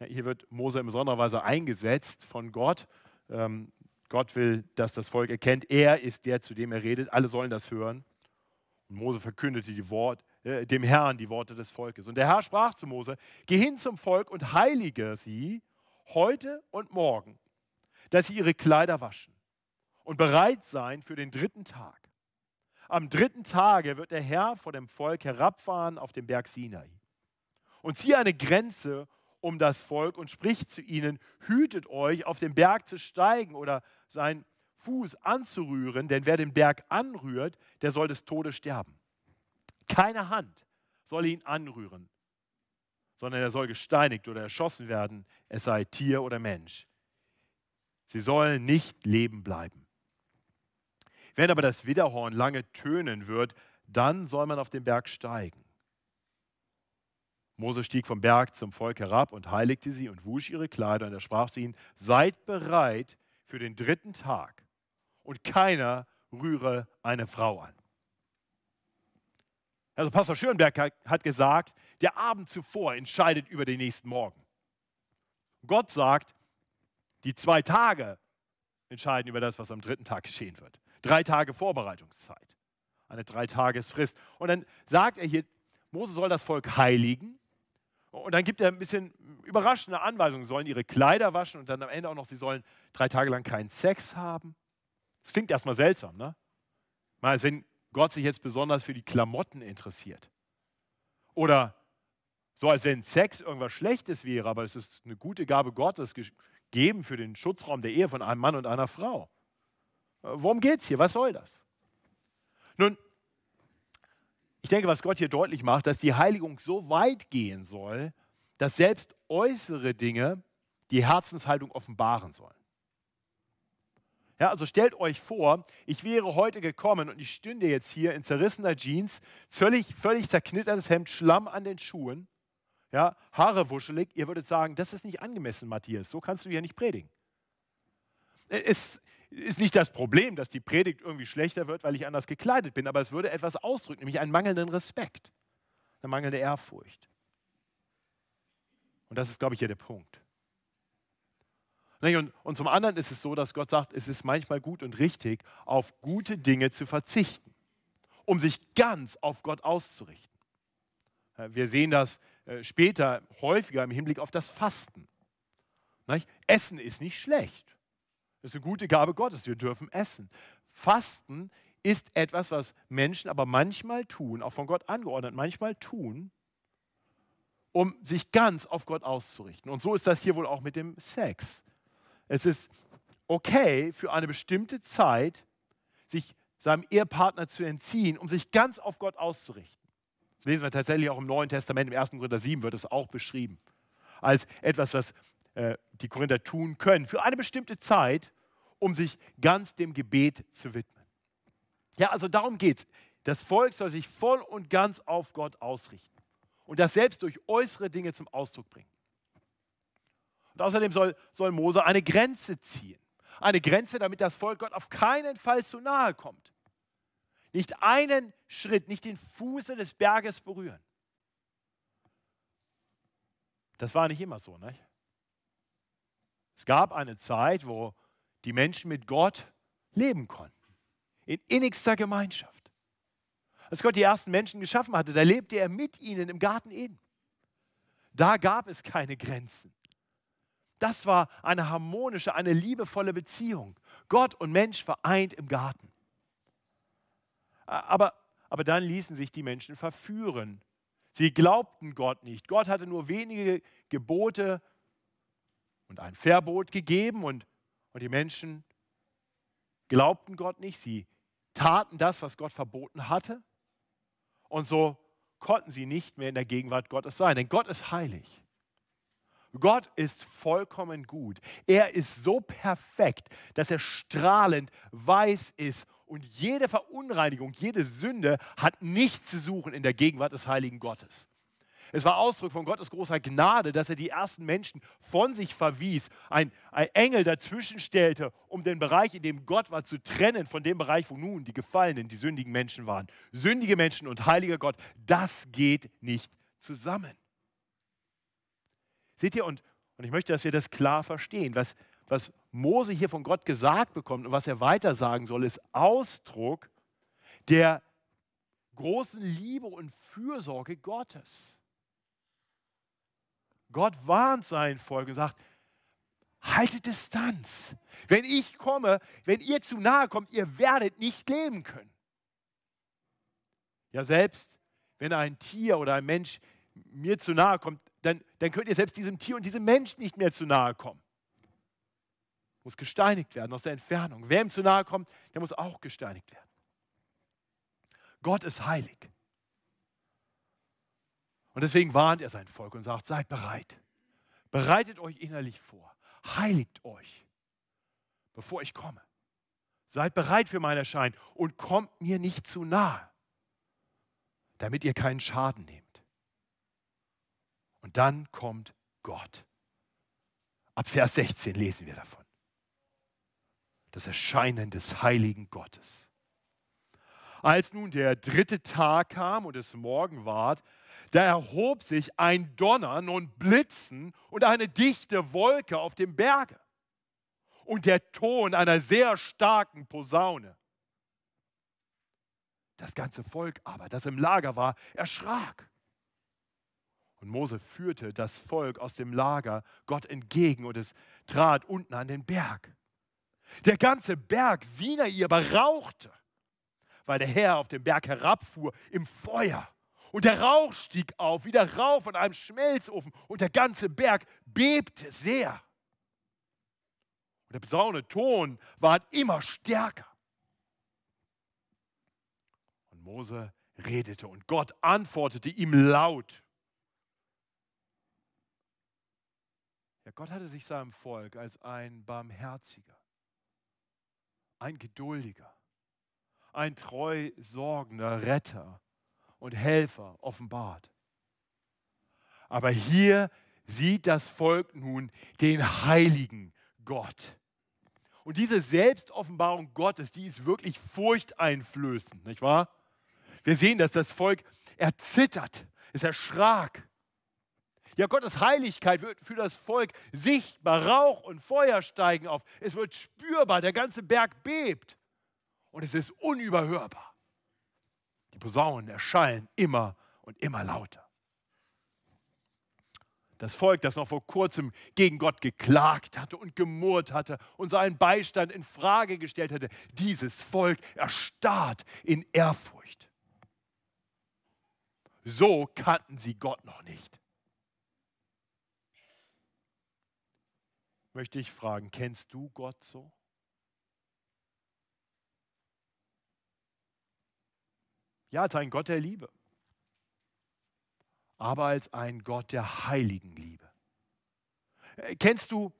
[0.00, 2.88] Ja, hier wird Mose in besonderer Weise eingesetzt von Gott.
[3.30, 3.70] Ähm,
[4.08, 7.12] Gott will, dass das Volk erkennt, er ist der, zu dem er redet.
[7.12, 8.04] Alle sollen das hören.
[8.94, 12.08] Mose verkündete die Wort, äh, dem Herrn die Worte des Volkes.
[12.08, 15.62] Und der Herr sprach zu Mose, geh hin zum Volk und heilige sie
[16.08, 17.38] heute und morgen,
[18.10, 19.34] dass sie ihre Kleider waschen
[20.04, 21.98] und bereit sein für den dritten Tag.
[22.88, 26.90] Am dritten Tage wird der Herr vor dem Volk herabfahren auf den Berg Sinai
[27.80, 29.08] und ziehe eine Grenze
[29.40, 33.82] um das Volk und spricht zu ihnen, hütet euch, auf den Berg zu steigen oder
[34.06, 34.44] seinen
[34.82, 38.98] Fuß anzurühren, denn wer den Berg anrührt, der soll des Todes sterben.
[39.88, 40.66] Keine Hand
[41.04, 42.08] soll ihn anrühren,
[43.16, 46.86] sondern er soll gesteinigt oder erschossen werden, es sei Tier oder Mensch.
[48.08, 49.86] Sie sollen nicht leben bleiben.
[51.34, 53.54] Wenn aber das Widerhorn lange tönen wird,
[53.86, 55.64] dann soll man auf den Berg steigen.
[57.56, 61.06] Mose stieg vom Berg zum Volk herab und heiligte sie und wusch ihre Kleider.
[61.06, 64.61] Und er sprach zu ihnen: Seid bereit für den dritten Tag
[65.22, 67.74] und keiner rühre eine Frau an.
[69.94, 74.42] Also Pastor Schönberg hat gesagt, der Abend zuvor entscheidet über den nächsten Morgen.
[75.66, 76.34] Gott sagt,
[77.24, 78.18] die zwei Tage
[78.88, 80.80] entscheiden über das, was am dritten Tag geschehen wird.
[81.02, 82.56] Drei Tage Vorbereitungszeit,
[83.08, 84.16] eine Dreitagesfrist.
[84.38, 85.44] Und dann sagt er hier,
[85.90, 87.38] Mose soll das Volk heiligen.
[88.10, 89.12] Und dann gibt er ein bisschen
[89.44, 90.44] überraschende Anweisungen.
[90.44, 92.62] Sie sollen ihre Kleider waschen und dann am Ende auch noch, sie sollen
[92.92, 94.54] drei Tage lang keinen Sex haben.
[95.22, 96.34] Das klingt erstmal seltsam, ne?
[97.20, 100.30] Mal, als wenn Gott sich jetzt besonders für die Klamotten interessiert.
[101.34, 101.74] Oder
[102.54, 107.04] so, als wenn Sex irgendwas Schlechtes wäre, aber es ist eine gute Gabe Gottes gegeben
[107.04, 109.30] für den Schutzraum der Ehe von einem Mann und einer Frau.
[110.22, 110.98] Worum geht es hier?
[110.98, 111.60] Was soll das?
[112.76, 112.96] Nun,
[114.62, 118.12] ich denke, was Gott hier deutlich macht, dass die Heiligung so weit gehen soll,
[118.58, 120.42] dass selbst äußere Dinge
[120.90, 122.54] die Herzenshaltung offenbaren sollen.
[124.42, 128.24] Ja, also stellt euch vor, ich wäre heute gekommen und ich stünde jetzt hier in
[128.24, 132.26] zerrissener Jeans, völlig, völlig zerknittertes Hemd, Schlamm an den Schuhen,
[132.90, 134.08] ja, Haare wuschelig.
[134.16, 137.08] Ihr würdet sagen, das ist nicht angemessen, Matthias, so kannst du hier nicht predigen.
[138.48, 142.74] Es ist nicht das Problem, dass die Predigt irgendwie schlechter wird, weil ich anders gekleidet
[142.74, 145.30] bin, aber es würde etwas ausdrücken, nämlich einen mangelnden Respekt,
[146.02, 147.08] eine mangelnde Ehrfurcht.
[149.08, 150.21] Und das ist, glaube ich, hier der Punkt.
[152.02, 154.98] Und, und zum anderen ist es so, dass Gott sagt, es ist manchmal gut und
[154.98, 157.54] richtig, auf gute Dinge zu verzichten,
[158.24, 160.30] um sich ganz auf Gott auszurichten.
[161.48, 165.08] Wir sehen das äh, später häufiger im Hinblick auf das Fasten.
[166.46, 167.76] Essen ist nicht schlecht.
[168.42, 169.46] Das ist eine gute Gabe Gottes.
[169.46, 170.28] Wir dürfen essen.
[170.70, 171.50] Fasten
[171.82, 176.30] ist etwas, was Menschen aber manchmal tun, auch von Gott angeordnet, manchmal tun,
[177.72, 179.70] um sich ganz auf Gott auszurichten.
[179.70, 181.64] Und so ist das hier wohl auch mit dem Sex.
[182.28, 182.70] Es ist
[183.26, 185.44] okay für eine bestimmte Zeit,
[186.06, 189.82] sich seinem Ehepartner zu entziehen, um sich ganz auf Gott auszurichten.
[190.38, 192.10] Das lesen wir tatsächlich auch im Neuen Testament, im 1.
[192.10, 193.58] Korinther 7 wird es auch beschrieben.
[194.20, 195.14] Als etwas, was
[195.54, 198.32] äh, die Korinther tun können, für eine bestimmte Zeit,
[198.78, 201.04] um sich ganz dem Gebet zu widmen.
[201.98, 202.86] Ja, also darum geht es.
[203.24, 206.16] Das Volk soll sich voll und ganz auf Gott ausrichten
[206.64, 208.88] und das selbst durch äußere Dinge zum Ausdruck bringen.
[210.54, 213.00] Und außerdem soll, soll Mose eine Grenze ziehen.
[213.40, 216.52] Eine Grenze, damit das Volk Gott auf keinen Fall zu nahe kommt.
[217.52, 220.80] Nicht einen Schritt, nicht den Fuße des Berges berühren.
[223.78, 224.58] Das war nicht immer so.
[224.58, 224.80] Nicht?
[226.56, 227.94] Es gab eine Zeit, wo
[228.44, 229.52] die Menschen mit Gott
[229.92, 230.54] leben konnten.
[231.24, 232.70] In innigster Gemeinschaft.
[233.70, 237.00] Als Gott die ersten Menschen geschaffen hatte, da lebte er mit ihnen im Garten Eden.
[238.12, 239.72] Da gab es keine Grenzen.
[240.82, 243.78] Das war eine harmonische, eine liebevolle Beziehung.
[244.08, 245.92] Gott und Mensch vereint im Garten.
[247.66, 248.14] Aber,
[248.48, 250.60] aber dann ließen sich die Menschen verführen.
[251.12, 252.48] Sie glaubten Gott nicht.
[252.48, 254.60] Gott hatte nur wenige Gebote
[255.86, 257.46] und ein Verbot gegeben und,
[257.92, 258.64] und die Menschen
[259.86, 260.80] glaubten Gott nicht.
[260.80, 261.06] Sie
[261.54, 263.40] taten das, was Gott verboten hatte.
[264.48, 264.96] Und so
[265.38, 268.41] konnten sie nicht mehr in der Gegenwart Gottes sein, denn Gott ist heilig.
[269.58, 271.38] Gott ist vollkommen gut.
[271.66, 278.82] Er ist so perfekt, dass er strahlend weiß ist und jede Verunreinigung, jede Sünde hat
[278.82, 281.26] nichts zu suchen in der Gegenwart des heiligen Gottes.
[281.94, 286.08] Es war Ausdruck von Gottes großer Gnade, dass er die ersten Menschen von sich verwies,
[286.30, 290.62] ein, ein Engel dazwischen stellte, um den Bereich, in dem Gott war, zu trennen von
[290.62, 293.08] dem Bereich, wo nun die gefallenen, die sündigen Menschen waren.
[293.30, 297.12] Sündige Menschen und heiliger Gott, das geht nicht zusammen.
[299.22, 299.62] Seht ihr, und,
[299.98, 301.76] und ich möchte, dass wir das klar verstehen, was,
[302.08, 306.68] was Mose hier von Gott gesagt bekommt und was er weiter sagen soll, ist Ausdruck
[307.46, 307.84] der
[308.74, 311.56] großen Liebe und Fürsorge Gottes.
[313.70, 315.38] Gott warnt sein Volk und sagt,
[316.40, 317.76] haltet Distanz.
[318.08, 321.94] Wenn ich komme, wenn ihr zu nahe kommt, ihr werdet nicht leben können.
[323.92, 324.58] Ja, selbst
[324.98, 326.40] wenn ein Tier oder ein Mensch
[326.74, 330.16] mir zu nahe kommt, dann, dann könnt ihr selbst diesem Tier und diesem Menschen nicht
[330.16, 331.02] mehr zu nahe kommen.
[332.64, 334.28] Muss gesteinigt werden aus der Entfernung.
[334.28, 336.48] Wer ihm zu nahe kommt, der muss auch gesteinigt werden.
[338.22, 339.10] Gott ist heilig.
[341.54, 343.80] Und deswegen warnt er sein Volk und sagt, seid bereit.
[344.50, 345.94] Bereitet euch innerlich vor.
[346.24, 347.26] Heiligt euch,
[348.34, 349.02] bevor ich komme.
[349.88, 353.06] Seid bereit für mein Erscheinen und kommt mir nicht zu nahe,
[354.58, 355.91] damit ihr keinen Schaden nehmt.
[357.82, 359.44] Und dann kommt Gott.
[360.74, 362.24] Ab Vers 16 lesen wir davon.
[363.90, 366.08] Das Erscheinen des heiligen Gottes.
[367.42, 370.62] Als nun der dritte Tag kam und es Morgen ward,
[371.10, 376.58] da erhob sich ein Donnern und Blitzen und eine dichte Wolke auf dem Berge
[377.64, 380.56] und der Ton einer sehr starken Posaune.
[382.76, 385.68] Das ganze Volk aber, das im Lager war, erschrak.
[387.22, 390.94] Und Mose führte das Volk aus dem Lager Gott entgegen und es
[391.26, 392.74] trat unten an den Berg.
[393.64, 396.10] Der ganze Berg Sinai aber rauchte
[397.06, 399.68] weil der Herr auf den Berg herabfuhr im Feuer.
[400.12, 403.12] Und der Rauch stieg auf, wie der Rauch von einem Schmelzofen.
[403.28, 405.52] Und der ganze Berg bebte sehr.
[407.48, 410.06] Und der besaune Ton ward immer stärker.
[412.90, 416.41] Und Mose redete und Gott antwortete ihm laut.
[420.04, 422.98] Ja, Gott hatte sich seinem Volk als ein barmherziger,
[424.58, 425.54] ein geduldiger,
[426.52, 428.80] ein treu sorgender Retter
[429.38, 430.90] und Helfer offenbart.
[432.48, 433.30] Aber hier
[433.64, 435.10] sieht das Volk nun
[435.40, 436.52] den heiligen
[436.84, 437.38] Gott.
[438.24, 442.68] Und diese Selbstoffenbarung Gottes, die ist wirklich furchteinflößend, nicht wahr?
[443.42, 444.44] Wir sehen, dass das Volk
[444.76, 446.88] erzittert, es erschrak.
[447.96, 450.86] Ja, Gottes Heiligkeit wird für das Volk sichtbar.
[450.86, 452.42] Rauch und Feuer steigen auf.
[452.60, 453.60] Es wird spürbar.
[453.60, 454.96] Der ganze Berg bebt
[455.70, 457.14] und es ist unüberhörbar.
[458.32, 461.06] Die Posaunen erschallen immer und immer lauter.
[463.36, 467.98] Das Volk, das noch vor kurzem gegen Gott geklagt hatte und gemurrt hatte und seinen
[467.98, 473.10] Beistand in Frage gestellt hatte, dieses Volk erstarrt in Ehrfurcht.
[475.24, 477.21] So kannten sie Gott noch nicht.
[481.14, 483.12] Möchte ich fragen, kennst du Gott so?
[488.30, 489.28] Ja, als ein Gott der Liebe,
[491.36, 493.70] aber als ein Gott der heiligen Liebe.
[494.96, 495.70] Äh, kennst du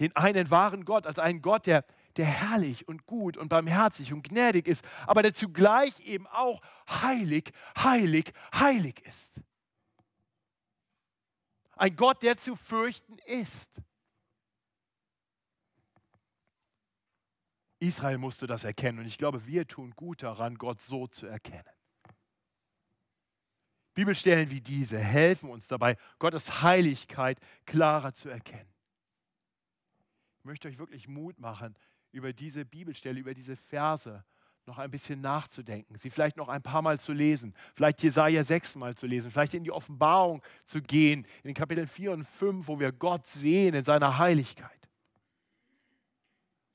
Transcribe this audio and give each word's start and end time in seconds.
den 0.00 0.16
einen 0.16 0.50
wahren 0.50 0.86
Gott 0.86 1.06
als 1.06 1.18
einen 1.18 1.42
Gott, 1.42 1.66
der, 1.66 1.84
der 2.16 2.24
herrlich 2.24 2.88
und 2.88 3.04
gut 3.04 3.36
und 3.36 3.48
barmherzig 3.48 4.14
und 4.14 4.22
gnädig 4.22 4.66
ist, 4.66 4.82
aber 5.06 5.22
der 5.22 5.34
zugleich 5.34 6.00
eben 6.00 6.26
auch 6.26 6.62
heilig, 6.88 7.52
heilig, 7.76 8.32
heilig 8.54 9.02
ist. 9.04 9.42
Ein 11.76 11.96
Gott, 11.96 12.22
der 12.22 12.38
zu 12.38 12.56
fürchten 12.56 13.18
ist. 13.26 13.82
Israel 17.82 18.18
musste 18.18 18.46
das 18.46 18.62
erkennen 18.62 19.00
und 19.00 19.06
ich 19.06 19.18
glaube, 19.18 19.44
wir 19.46 19.66
tun 19.66 19.92
gut 19.96 20.22
daran, 20.22 20.54
Gott 20.54 20.80
so 20.80 21.08
zu 21.08 21.26
erkennen. 21.26 21.64
Bibelstellen 23.94 24.50
wie 24.50 24.60
diese 24.60 24.98
helfen 24.98 25.50
uns 25.50 25.66
dabei, 25.66 25.96
Gottes 26.20 26.62
Heiligkeit 26.62 27.40
klarer 27.66 28.14
zu 28.14 28.28
erkennen. 28.28 28.72
Ich 30.38 30.44
möchte 30.44 30.68
euch 30.68 30.78
wirklich 30.78 31.08
Mut 31.08 31.40
machen, 31.40 31.76
über 32.12 32.32
diese 32.32 32.64
Bibelstelle, 32.64 33.18
über 33.18 33.34
diese 33.34 33.56
Verse 33.56 34.24
noch 34.64 34.78
ein 34.78 34.92
bisschen 34.92 35.20
nachzudenken, 35.20 35.96
sie 35.96 36.10
vielleicht 36.10 36.36
noch 36.36 36.48
ein 36.48 36.62
paar 36.62 36.82
Mal 36.82 37.00
zu 37.00 37.12
lesen, 37.12 37.52
vielleicht 37.74 38.00
Jesaja 38.04 38.44
6 38.44 38.76
Mal 38.76 38.94
zu 38.94 39.08
lesen, 39.08 39.32
vielleicht 39.32 39.54
in 39.54 39.64
die 39.64 39.72
Offenbarung 39.72 40.40
zu 40.66 40.80
gehen, 40.80 41.26
in 41.42 41.48
den 41.48 41.54
Kapiteln 41.54 41.88
4 41.88 42.12
und 42.12 42.24
5, 42.24 42.68
wo 42.68 42.78
wir 42.78 42.92
Gott 42.92 43.26
sehen 43.26 43.74
in 43.74 43.84
seiner 43.84 44.18
Heiligkeit. 44.18 44.81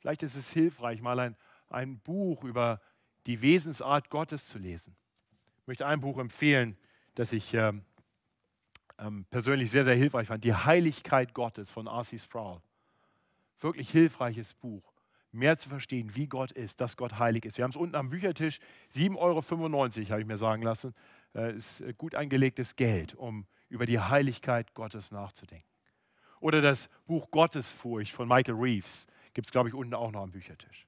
Vielleicht 0.08 0.24
ist 0.24 0.38
es 0.38 0.54
hilfreich, 0.54 1.02
mal 1.02 1.20
ein, 1.20 1.36
ein 1.68 2.00
Buch 2.00 2.46
über 2.46 2.80
die 3.26 3.42
Wesensart 3.42 4.10
Gottes 4.10 4.46
zu 4.46 4.58
lesen. 4.58 4.96
Ich 5.60 5.68
möchte 5.68 5.86
ein 5.86 6.00
Buch 6.00 6.18
empfehlen, 6.18 6.78
das 7.16 7.34
ich 7.34 7.54
ähm, 7.54 7.84
ähm, 9.00 9.26
persönlich 9.30 9.70
sehr, 9.70 9.84
sehr 9.84 9.96
hilfreich 9.96 10.30
fand. 10.30 10.46
Die 10.46 10.54
Heiligkeit 10.54 11.34
Gottes 11.34 11.72
von 11.72 11.88
R.C. 11.88 12.20
Sproul. 12.20 12.62
Wirklich 13.60 13.90
hilfreiches 13.90 14.54
Buch. 14.54 14.94
Mehr 15.34 15.58
zu 15.58 15.68
verstehen, 15.68 16.16
wie 16.16 16.28
Gott 16.28 16.54
ist, 16.54 16.80
dass 16.80 16.96
Gott 16.96 17.20
heilig 17.20 17.44
ist. 17.44 17.58
Wir 17.58 17.66
haben 17.66 17.72
es 17.72 17.76
unten 17.76 17.98
am 17.98 18.10
Büchertisch. 18.10 18.60
7,95 18.94 19.18
Euro, 19.18 20.10
habe 20.12 20.22
ich 20.22 20.28
mir 20.28 20.38
sagen 20.38 20.62
lassen. 20.62 20.96
Äh, 21.36 21.54
ist 21.58 21.82
äh, 21.82 21.94
gut 21.98 22.16
angelegtes 22.16 22.78
Geld, 22.78 23.14
um 23.14 23.46
über 23.68 23.86
die 23.86 24.00
Heiligkeit 24.00 24.74
Gottes 24.74 25.12
nachzudenken. 25.12 25.68
Oder 26.40 26.62
das 26.62 26.90
Buch 27.08 27.30
Gottesfurcht 27.30 28.14
von 28.14 28.30
Michael 28.30 28.56
Reeves. 28.56 29.06
Gibt 29.38 29.50
es, 29.50 29.52
glaube 29.52 29.70
ich, 29.70 29.76
unten 29.76 29.94
auch 29.94 30.10
noch 30.10 30.24
am 30.24 30.32
Büchertisch. 30.32 30.88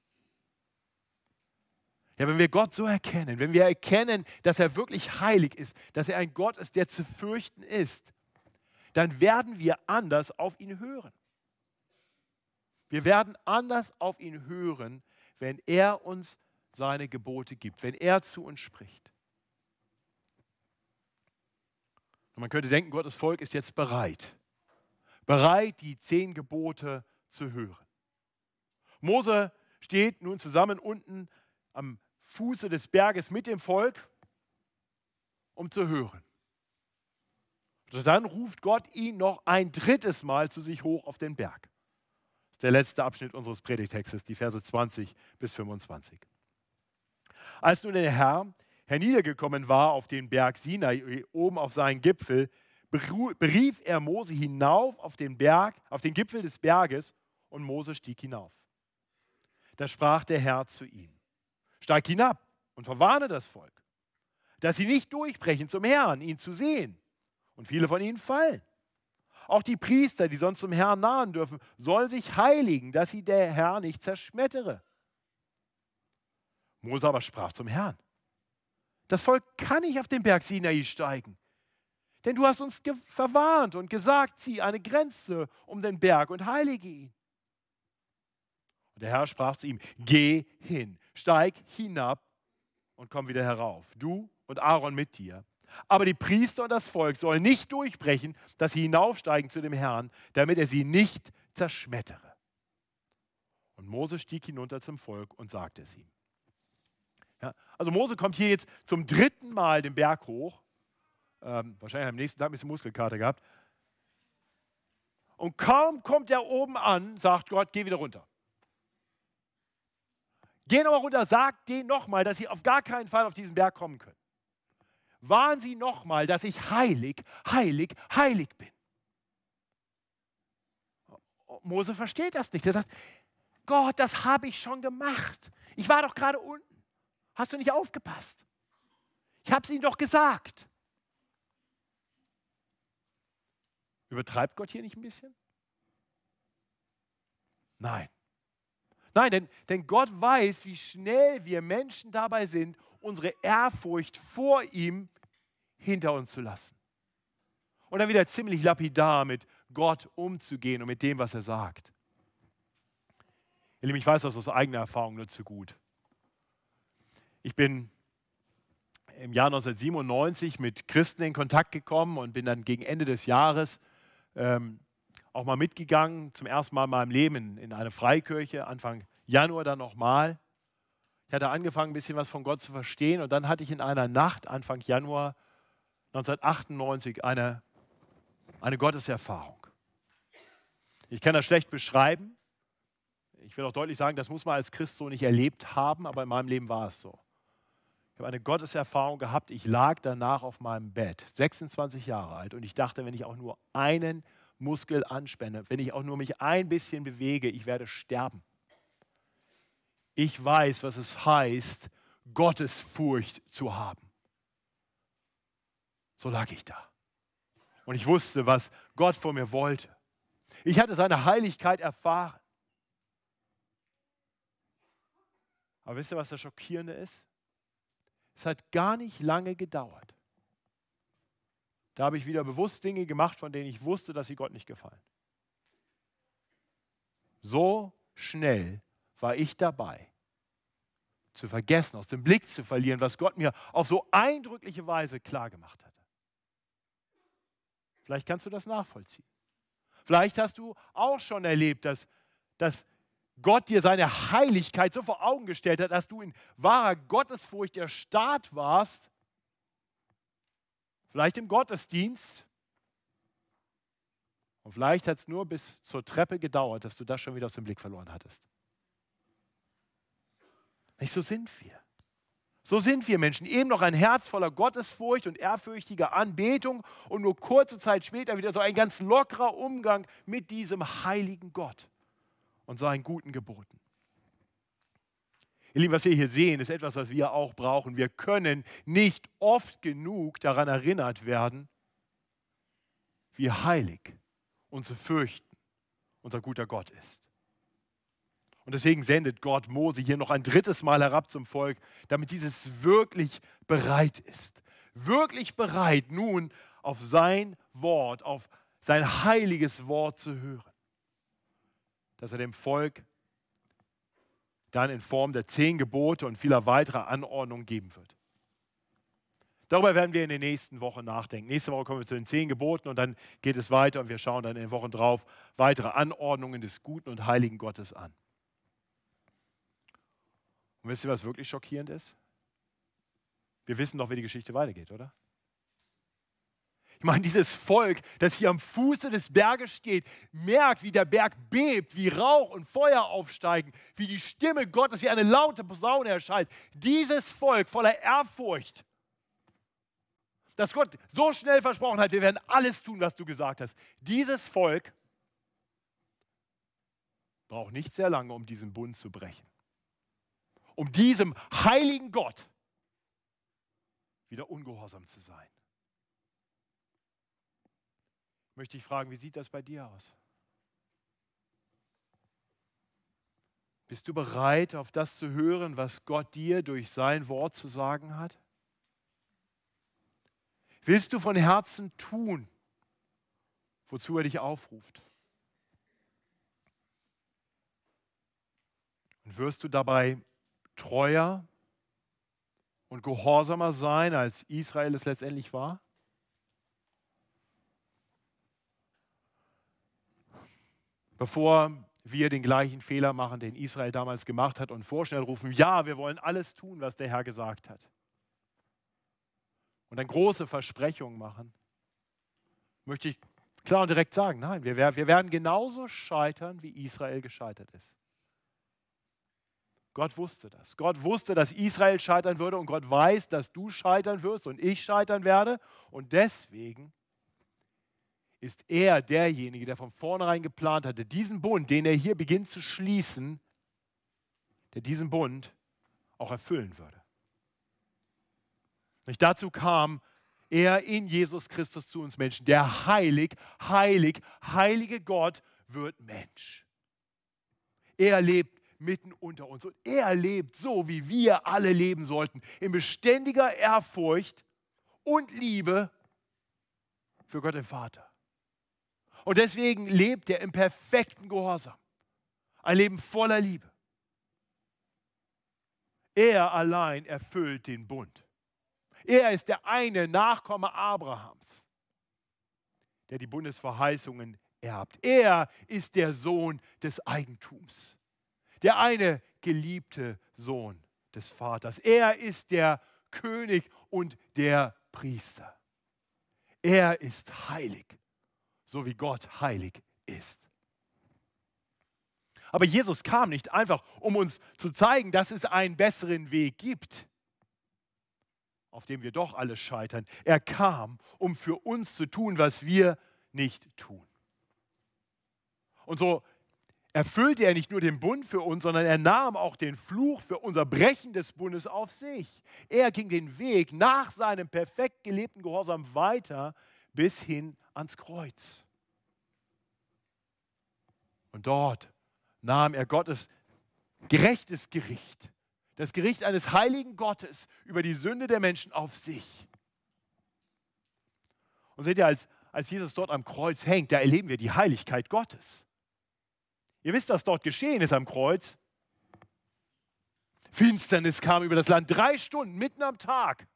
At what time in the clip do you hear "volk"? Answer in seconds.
23.14-23.42, 33.58-34.08, 63.46-63.72, 79.22-79.42, 96.90-97.16, 104.98-105.32, 301.46-301.78, 312.52-313.02, 337.56-338.02, 347.32-347.70, 354.50-354.92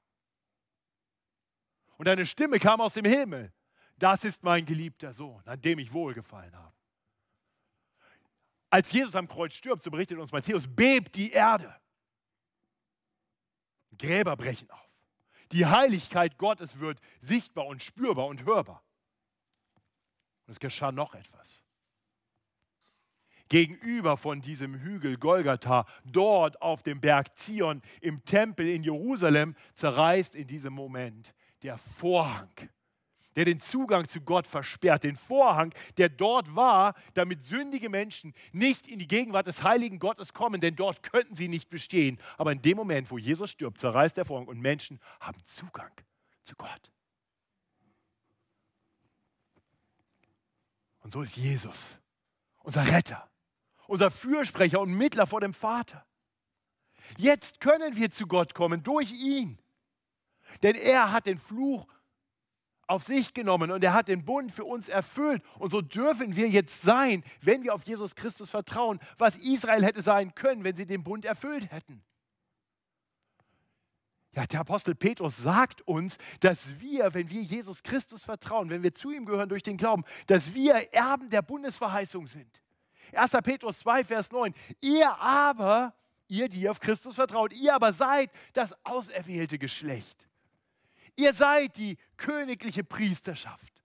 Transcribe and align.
Und 1.97 2.09
eine 2.09 2.27
Stimme 2.27 2.59
kam 2.59 2.81
aus 2.81 2.95
dem 2.95 3.05
Himmel. 3.05 3.53
Das 3.99 4.25
ist 4.25 4.43
mein 4.43 4.67
geliebter 4.67 5.13
Sohn, 5.13 5.43
an 5.47 5.61
dem 5.61 5.79
ich 5.79 5.93
wohlgefallen 5.93 6.55
habe. 6.57 6.75
Als 8.71 8.91
Jesus 8.91 9.15
am 9.15 9.29
Kreuz 9.29 9.55
stirbt, 9.55 9.83
so 9.83 9.91
berichtet 9.91 10.19
uns 10.19 10.33
Matthäus, 10.33 10.67
bebt 10.67 11.15
die 11.15 11.31
Erde. 11.31 11.75
Gräber 13.97 14.37
brechen 14.37 14.69
auf. 14.71 14.91
Die 15.53 15.67
Heiligkeit 15.67 16.39
Gottes 16.39 16.81
wird 16.81 16.99
sichtbar 17.21 17.67
und 17.67 17.83
spürbar 17.83 18.27
und 18.27 18.45
hörbar. 18.45 18.83
Und 20.47 20.53
es 20.53 20.59
geschah 20.59 20.91
noch 20.91 21.15
etwas. 21.15 21.63
Gegenüber 23.49 24.17
von 24.17 24.41
diesem 24.41 24.75
Hügel 24.75 25.19
Golgatha, 25.19 25.87
dort 26.05 26.61
auf 26.61 26.83
dem 26.83 27.01
Berg 27.01 27.37
Zion, 27.37 27.83
im 28.01 28.25
Tempel 28.25 28.67
in 28.69 28.83
Jerusalem, 28.83 29.55
zerreißt 29.75 30.35
in 30.35 30.49
diesem 30.49 30.73
Moment 30.73 31.35
der 31.65 31.79
Vorhang 31.79 32.49
der 33.37 33.45
den 33.45 33.61
Zugang 33.61 34.09
zu 34.09 34.21
Gott 34.21 34.47
versperrt, 34.47 35.05
den 35.05 35.17
Vorhang, 35.17 35.75
der 35.97 36.09
dort 36.09 36.55
war, 36.55 36.95
damit 37.15 37.45
sündige 37.45 37.89
Menschen 37.89 38.35
nicht 38.53 38.87
in 38.87 38.99
die 38.99 39.09
Gegenwart 39.09 39.47
des 39.47 39.63
heiligen 39.63 39.99
Gottes 39.99 40.33
kommen, 40.33 40.61
denn 40.61 40.77
dort 40.77 41.03
könnten 41.03 41.37
sie 41.37 41.49
nicht 41.49 41.69
bestehen. 41.69 42.19
Aber 42.37 42.53
in 42.53 42.63
dem 42.63 42.77
Moment, 42.77 43.11
wo 43.11 43.19
Jesus 43.19 43.51
stirbt, 43.51 43.79
zerreißt 43.79 44.17
der 44.17 44.25
Vorhang 44.25 44.47
und 44.47 44.61
Menschen 44.61 45.01
haben 45.21 45.41
Zugang 45.45 45.93
zu 46.45 46.55
Gott. 46.57 46.91
Und 51.01 51.13
so 51.13 51.21
ist 51.21 51.37
Jesus, 51.37 51.99
unser 52.63 52.87
Retter, 52.87 53.29
unser 53.87 54.11
Fürsprecher 54.11 54.81
und 54.81 54.95
Mittler 54.95 55.27
vor 55.27 55.41
dem 55.41 55.53
Vater. 55.53 56.07
Jetzt 57.19 57.61
können 57.61 57.97
wir 57.97 58.11
zu 58.11 58.27
Gott 58.27 58.55
kommen 58.55 58.83
durch 58.83 59.13
ihn. 59.13 59.59
Denn 60.63 60.75
er 60.75 61.13
hat 61.13 61.27
den 61.27 61.39
Fluch 61.39 61.87
auf 62.87 63.03
sich 63.03 63.35
genommen 63.35 63.71
und 63.71 63.83
er 63.83 63.95
hat 63.95 64.09
den 64.09 64.25
Bund 64.25 64.53
für 64.53 64.65
uns 64.65 64.89
erfüllt. 64.89 65.43
Und 65.59 65.71
so 65.71 65.81
dürfen 65.81 66.37
wir 66.37 66.49
jetzt 66.49 66.83
sein, 66.83 67.25
wenn 67.41 67.63
wir 67.63 67.75
auf 67.75 67.85
Jesus 67.87 68.15
Christus 68.15 68.51
vertrauen, 68.51 69.01
was 69.17 69.37
Israel 69.37 69.85
hätte 69.85 70.03
sein 70.03 70.35
können, 70.35 70.65
wenn 70.65 70.77
sie 70.77 70.87
den 70.87 71.03
Bund 71.03 71.25
erfüllt 71.25 71.71
hätten. 71.71 72.03
Ja, 74.33 74.45
der 74.47 74.61
Apostel 74.61 74.97
Petrus 74.97 75.37
sagt 75.37 75.83
uns, 75.83 76.19
dass 76.41 76.81
wir, 76.81 77.15
wenn 77.15 77.31
wir 77.31 77.43
Jesus 77.43 77.85
Christus 77.85 78.25
vertrauen, 78.25 78.69
wenn 78.69 78.83
wir 78.83 78.93
zu 78.93 79.13
ihm 79.13 79.27
gehören 79.27 79.49
durch 79.49 79.63
den 79.63 79.77
Glauben, 79.77 80.03
dass 80.27 80.55
wir 80.55 80.75
Erben 80.93 81.31
der 81.31 81.43
Bundesverheißung 81.43 82.27
sind. 82.27 82.61
1. 83.13 83.31
Petrus 83.45 83.79
2, 83.79 84.03
Vers 84.03 84.33
9. 84.33 84.53
Ihr 84.81 85.09
aber, 85.21 85.95
ihr, 86.27 86.49
die 86.49 86.69
auf 86.69 86.81
Christus 86.81 87.15
vertraut, 87.15 87.53
ihr 87.53 87.75
aber 87.77 87.93
seid 87.93 88.31
das 88.55 88.75
auserwählte 88.85 89.57
Geschlecht 89.57 90.29
Ihr 91.17 91.33
seid 91.33 91.77
die 91.77 91.97
königliche 92.17 92.85
Priesterschaft, 92.85 93.83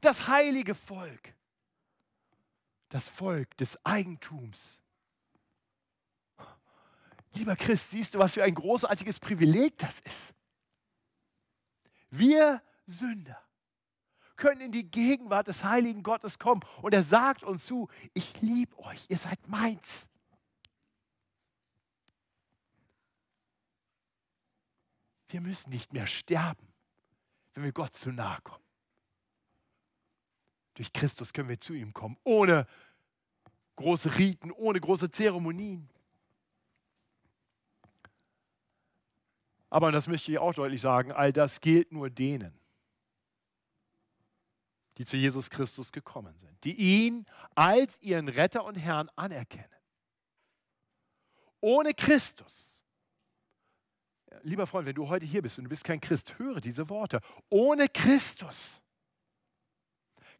das 0.00 0.28
heilige 0.28 0.74
Volk, 0.74 1.34
das 2.88 3.08
Volk 3.08 3.56
des 3.56 3.78
Eigentums. 3.84 4.80
Lieber 7.34 7.56
Christ, 7.56 7.90
siehst 7.90 8.14
du, 8.14 8.18
was 8.18 8.34
für 8.34 8.44
ein 8.44 8.54
großartiges 8.54 9.20
Privileg 9.20 9.78
das 9.78 10.00
ist? 10.00 10.34
Wir 12.10 12.62
Sünder 12.86 13.42
können 14.36 14.60
in 14.60 14.72
die 14.72 14.90
Gegenwart 14.90 15.46
des 15.46 15.64
heiligen 15.64 16.02
Gottes 16.02 16.38
kommen 16.38 16.62
und 16.82 16.92
er 16.92 17.04
sagt 17.04 17.44
uns 17.44 17.64
zu, 17.64 17.88
ich 18.12 18.40
liebe 18.40 18.76
euch, 18.80 19.04
ihr 19.08 19.18
seid 19.18 19.38
meins. 19.46 20.10
Wir 25.32 25.40
müssen 25.40 25.70
nicht 25.70 25.94
mehr 25.94 26.06
sterben, 26.06 26.68
wenn 27.54 27.64
wir 27.64 27.72
Gott 27.72 27.94
zu 27.94 28.12
nahe 28.12 28.38
kommen. 28.42 28.62
Durch 30.74 30.92
Christus 30.92 31.32
können 31.32 31.48
wir 31.48 31.58
zu 31.58 31.72
ihm 31.72 31.94
kommen, 31.94 32.18
ohne 32.22 32.66
große 33.76 34.18
Riten, 34.18 34.52
ohne 34.52 34.78
große 34.78 35.10
Zeremonien. 35.10 35.88
Aber, 39.70 39.90
das 39.90 40.06
möchte 40.06 40.30
ich 40.30 40.38
auch 40.38 40.52
deutlich 40.52 40.82
sagen, 40.82 41.12
all 41.12 41.32
das 41.32 41.62
gilt 41.62 41.92
nur 41.92 42.10
denen, 42.10 42.52
die 44.98 45.06
zu 45.06 45.16
Jesus 45.16 45.48
Christus 45.48 45.92
gekommen 45.92 46.36
sind, 46.36 46.62
die 46.62 46.74
ihn 46.74 47.24
als 47.54 47.98
ihren 48.02 48.28
Retter 48.28 48.64
und 48.64 48.74
Herrn 48.74 49.08
anerkennen. 49.16 49.64
Ohne 51.62 51.94
Christus, 51.94 52.71
lieber 54.42 54.66
Freund, 54.66 54.86
wenn 54.86 54.94
du 54.94 55.08
heute 55.08 55.26
hier 55.26 55.42
bist 55.42 55.58
und 55.58 55.64
du 55.64 55.70
bist 55.70 55.84
kein 55.84 56.00
Christ, 56.00 56.38
höre 56.38 56.60
diese 56.60 56.88
Worte. 56.88 57.20
Ohne 57.48 57.88
Christus 57.88 58.80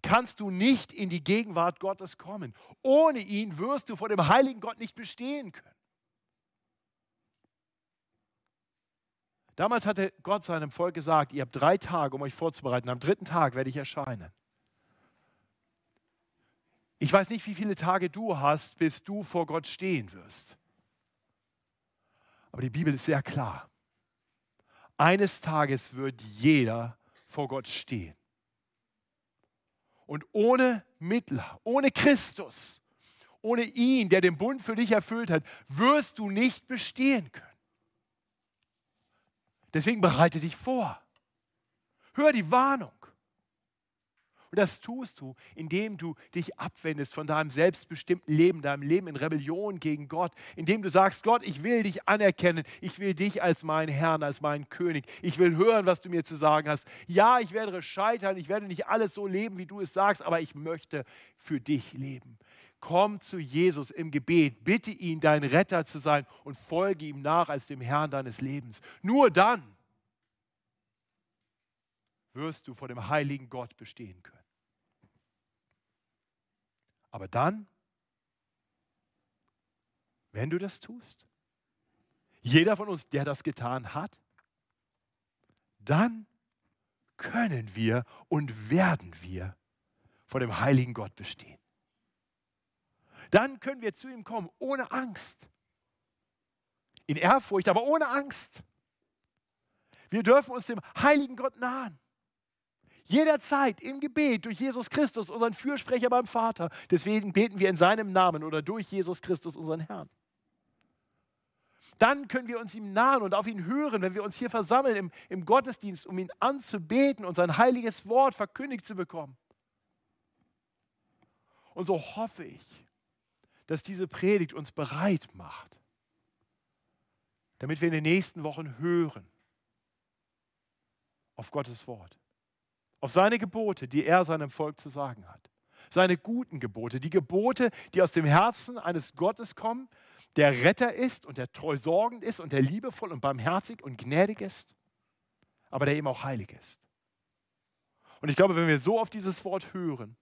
kannst 0.02 0.40
du 0.40 0.50
nicht 0.50 0.92
in 0.92 1.08
die 1.08 1.22
Gegenwart 1.22 1.80
Gottes 1.80 2.18
kommen. 2.18 2.54
Ohne 2.82 3.20
ihn 3.20 3.58
wirst 3.58 3.88
du 3.88 3.96
vor 3.96 4.08
dem 4.08 4.28
heiligen 4.28 4.60
Gott 4.60 4.78
nicht 4.78 4.94
bestehen 4.94 5.52
können. 5.52 5.74
Damals 9.54 9.86
hatte 9.86 10.12
Gott 10.22 10.44
seinem 10.44 10.70
Volk 10.70 10.94
gesagt, 10.94 11.32
ihr 11.32 11.42
habt 11.42 11.54
drei 11.54 11.76
Tage, 11.76 12.16
um 12.16 12.22
euch 12.22 12.34
vorzubereiten. 12.34 12.88
Am 12.88 12.98
dritten 12.98 13.24
Tag 13.24 13.54
werde 13.54 13.70
ich 13.70 13.76
erscheinen. 13.76 14.32
Ich 16.98 17.12
weiß 17.12 17.30
nicht, 17.30 17.46
wie 17.46 17.54
viele 17.54 17.74
Tage 17.74 18.08
du 18.08 18.38
hast, 18.38 18.76
bis 18.78 19.02
du 19.02 19.22
vor 19.22 19.46
Gott 19.46 19.66
stehen 19.66 20.12
wirst. 20.12 20.56
Aber 22.50 22.62
die 22.62 22.70
Bibel 22.70 22.94
ist 22.94 23.04
sehr 23.04 23.22
klar. 23.22 23.68
Eines 25.02 25.40
Tages 25.40 25.96
wird 25.96 26.22
jeder 26.22 26.96
vor 27.26 27.48
Gott 27.48 27.66
stehen. 27.66 28.14
Und 30.06 30.24
ohne 30.30 30.84
Mittler, 31.00 31.60
ohne 31.64 31.90
Christus, 31.90 32.80
ohne 33.40 33.64
ihn, 33.64 34.10
der 34.10 34.20
den 34.20 34.38
Bund 34.38 34.62
für 34.62 34.76
dich 34.76 34.92
erfüllt 34.92 35.28
hat, 35.28 35.42
wirst 35.66 36.20
du 36.20 36.30
nicht 36.30 36.68
bestehen 36.68 37.32
können. 37.32 37.58
Deswegen 39.74 40.00
bereite 40.00 40.38
dich 40.38 40.54
vor. 40.54 41.02
Hör 42.14 42.32
die 42.32 42.48
Warnung. 42.52 42.92
Und 44.52 44.58
das 44.58 44.80
tust 44.80 45.18
du, 45.22 45.34
indem 45.54 45.96
du 45.96 46.14
dich 46.34 46.58
abwendest 46.58 47.14
von 47.14 47.26
deinem 47.26 47.48
selbstbestimmten 47.48 48.34
Leben, 48.34 48.60
deinem 48.60 48.82
Leben 48.82 49.06
in 49.06 49.16
Rebellion 49.16 49.80
gegen 49.80 50.08
Gott, 50.08 50.30
indem 50.56 50.82
du 50.82 50.90
sagst, 50.90 51.24
Gott, 51.24 51.42
ich 51.42 51.62
will 51.62 51.82
dich 51.82 52.06
anerkennen, 52.06 52.64
ich 52.82 52.98
will 52.98 53.14
dich 53.14 53.42
als 53.42 53.64
meinen 53.64 53.88
Herrn, 53.88 54.22
als 54.22 54.42
meinen 54.42 54.68
König, 54.68 55.06
ich 55.22 55.38
will 55.38 55.56
hören, 55.56 55.86
was 55.86 56.02
du 56.02 56.10
mir 56.10 56.22
zu 56.22 56.36
sagen 56.36 56.68
hast. 56.68 56.86
Ja, 57.06 57.40
ich 57.40 57.52
werde 57.52 57.80
scheitern, 57.80 58.36
ich 58.36 58.50
werde 58.50 58.66
nicht 58.66 58.88
alles 58.88 59.14
so 59.14 59.26
leben, 59.26 59.56
wie 59.56 59.64
du 59.64 59.80
es 59.80 59.94
sagst, 59.94 60.20
aber 60.20 60.42
ich 60.42 60.54
möchte 60.54 61.06
für 61.38 61.58
dich 61.58 61.94
leben. 61.94 62.38
Komm 62.78 63.22
zu 63.22 63.38
Jesus 63.38 63.90
im 63.90 64.10
Gebet, 64.10 64.64
bitte 64.64 64.90
ihn, 64.90 65.20
dein 65.20 65.44
Retter 65.44 65.86
zu 65.86 65.98
sein 65.98 66.26
und 66.44 66.58
folge 66.58 67.06
ihm 67.06 67.22
nach 67.22 67.48
als 67.48 67.64
dem 67.64 67.80
Herrn 67.80 68.10
deines 68.10 68.42
Lebens. 68.42 68.82
Nur 69.00 69.30
dann 69.30 69.62
wirst 72.34 72.68
du 72.68 72.74
vor 72.74 72.88
dem 72.88 73.08
heiligen 73.08 73.48
Gott 73.48 73.74
bestehen 73.78 74.22
können. 74.22 74.41
Aber 77.12 77.28
dann, 77.28 77.68
wenn 80.32 80.50
du 80.50 80.58
das 80.58 80.80
tust, 80.80 81.26
jeder 82.40 82.76
von 82.76 82.88
uns, 82.88 83.08
der 83.08 83.24
das 83.24 83.44
getan 83.44 83.94
hat, 83.94 84.18
dann 85.78 86.26
können 87.16 87.76
wir 87.76 88.04
und 88.28 88.70
werden 88.70 89.14
wir 89.20 89.56
vor 90.26 90.40
dem 90.40 90.58
heiligen 90.58 90.94
Gott 90.94 91.14
bestehen. 91.14 91.58
Dann 93.30 93.60
können 93.60 93.82
wir 93.82 93.94
zu 93.94 94.08
ihm 94.08 94.24
kommen 94.24 94.50
ohne 94.58 94.90
Angst. 94.90 95.48
In 97.06 97.16
Ehrfurcht, 97.16 97.68
aber 97.68 97.84
ohne 97.84 98.08
Angst. 98.08 98.62
Wir 100.10 100.22
dürfen 100.22 100.52
uns 100.52 100.66
dem 100.66 100.80
heiligen 100.96 101.36
Gott 101.36 101.56
nahen. 101.56 101.98
Jederzeit 103.04 103.80
im 103.80 104.00
Gebet 104.00 104.44
durch 104.46 104.60
Jesus 104.60 104.88
Christus, 104.90 105.30
unseren 105.30 105.52
Fürsprecher 105.52 106.08
beim 106.08 106.26
Vater. 106.26 106.70
Deswegen 106.90 107.32
beten 107.32 107.58
wir 107.58 107.68
in 107.68 107.76
seinem 107.76 108.12
Namen 108.12 108.44
oder 108.44 108.62
durch 108.62 108.90
Jesus 108.90 109.20
Christus, 109.20 109.56
unseren 109.56 109.80
Herrn. 109.80 110.08
Dann 111.98 112.26
können 112.28 112.48
wir 112.48 112.58
uns 112.58 112.74
ihm 112.74 112.92
nahen 112.92 113.22
und 113.22 113.34
auf 113.34 113.46
ihn 113.46 113.64
hören, 113.64 114.02
wenn 114.02 114.14
wir 114.14 114.24
uns 114.24 114.36
hier 114.36 114.50
versammeln 114.50 114.96
im, 114.96 115.10
im 115.28 115.44
Gottesdienst, 115.44 116.06
um 116.06 116.18
ihn 116.18 116.30
anzubeten 116.40 117.24
und 117.24 117.34
sein 117.34 117.58
heiliges 117.58 118.08
Wort 118.08 118.34
verkündigt 118.34 118.84
zu 118.84 118.94
bekommen. 118.94 119.36
Und 121.74 121.86
so 121.86 121.98
hoffe 121.98 122.44
ich, 122.44 122.86
dass 123.66 123.82
diese 123.82 124.08
Predigt 124.08 124.52
uns 124.52 124.72
bereit 124.72 125.28
macht, 125.34 125.78
damit 127.58 127.80
wir 127.80 127.88
in 127.88 127.94
den 127.94 128.02
nächsten 128.02 128.42
Wochen 128.42 128.78
hören 128.78 129.26
auf 131.36 131.50
Gottes 131.50 131.86
Wort 131.86 132.18
auf 133.02 133.10
seine 133.10 133.38
Gebote, 133.38 133.88
die 133.88 134.06
er 134.06 134.24
seinem 134.24 134.48
Volk 134.48 134.80
zu 134.80 134.88
sagen 134.88 135.28
hat. 135.28 135.50
Seine 135.90 136.16
guten 136.16 136.60
Gebote, 136.60 137.00
die 137.00 137.10
Gebote, 137.10 137.70
die 137.92 138.00
aus 138.00 138.12
dem 138.12 138.24
Herzen 138.24 138.78
eines 138.78 139.14
Gottes 139.14 139.56
kommen, 139.56 139.90
der 140.36 140.62
Retter 140.62 140.94
ist 140.94 141.26
und 141.26 141.36
der 141.36 141.52
treu 141.52 141.76
sorgend 141.76 142.24
ist 142.24 142.40
und 142.40 142.52
der 142.52 142.62
liebevoll 142.62 143.12
und 143.12 143.20
barmherzig 143.20 143.82
und 143.82 143.98
gnädig 143.98 144.40
ist, 144.40 144.74
aber 145.68 145.84
der 145.84 145.96
eben 145.96 146.06
auch 146.06 146.22
heilig 146.22 146.52
ist. 146.52 146.80
Und 148.20 148.28
ich 148.28 148.36
glaube, 148.36 148.54
wenn 148.54 148.68
wir 148.68 148.78
so 148.78 149.00
auf 149.00 149.10
dieses 149.10 149.44
Wort 149.44 149.74
hören, 149.74 150.16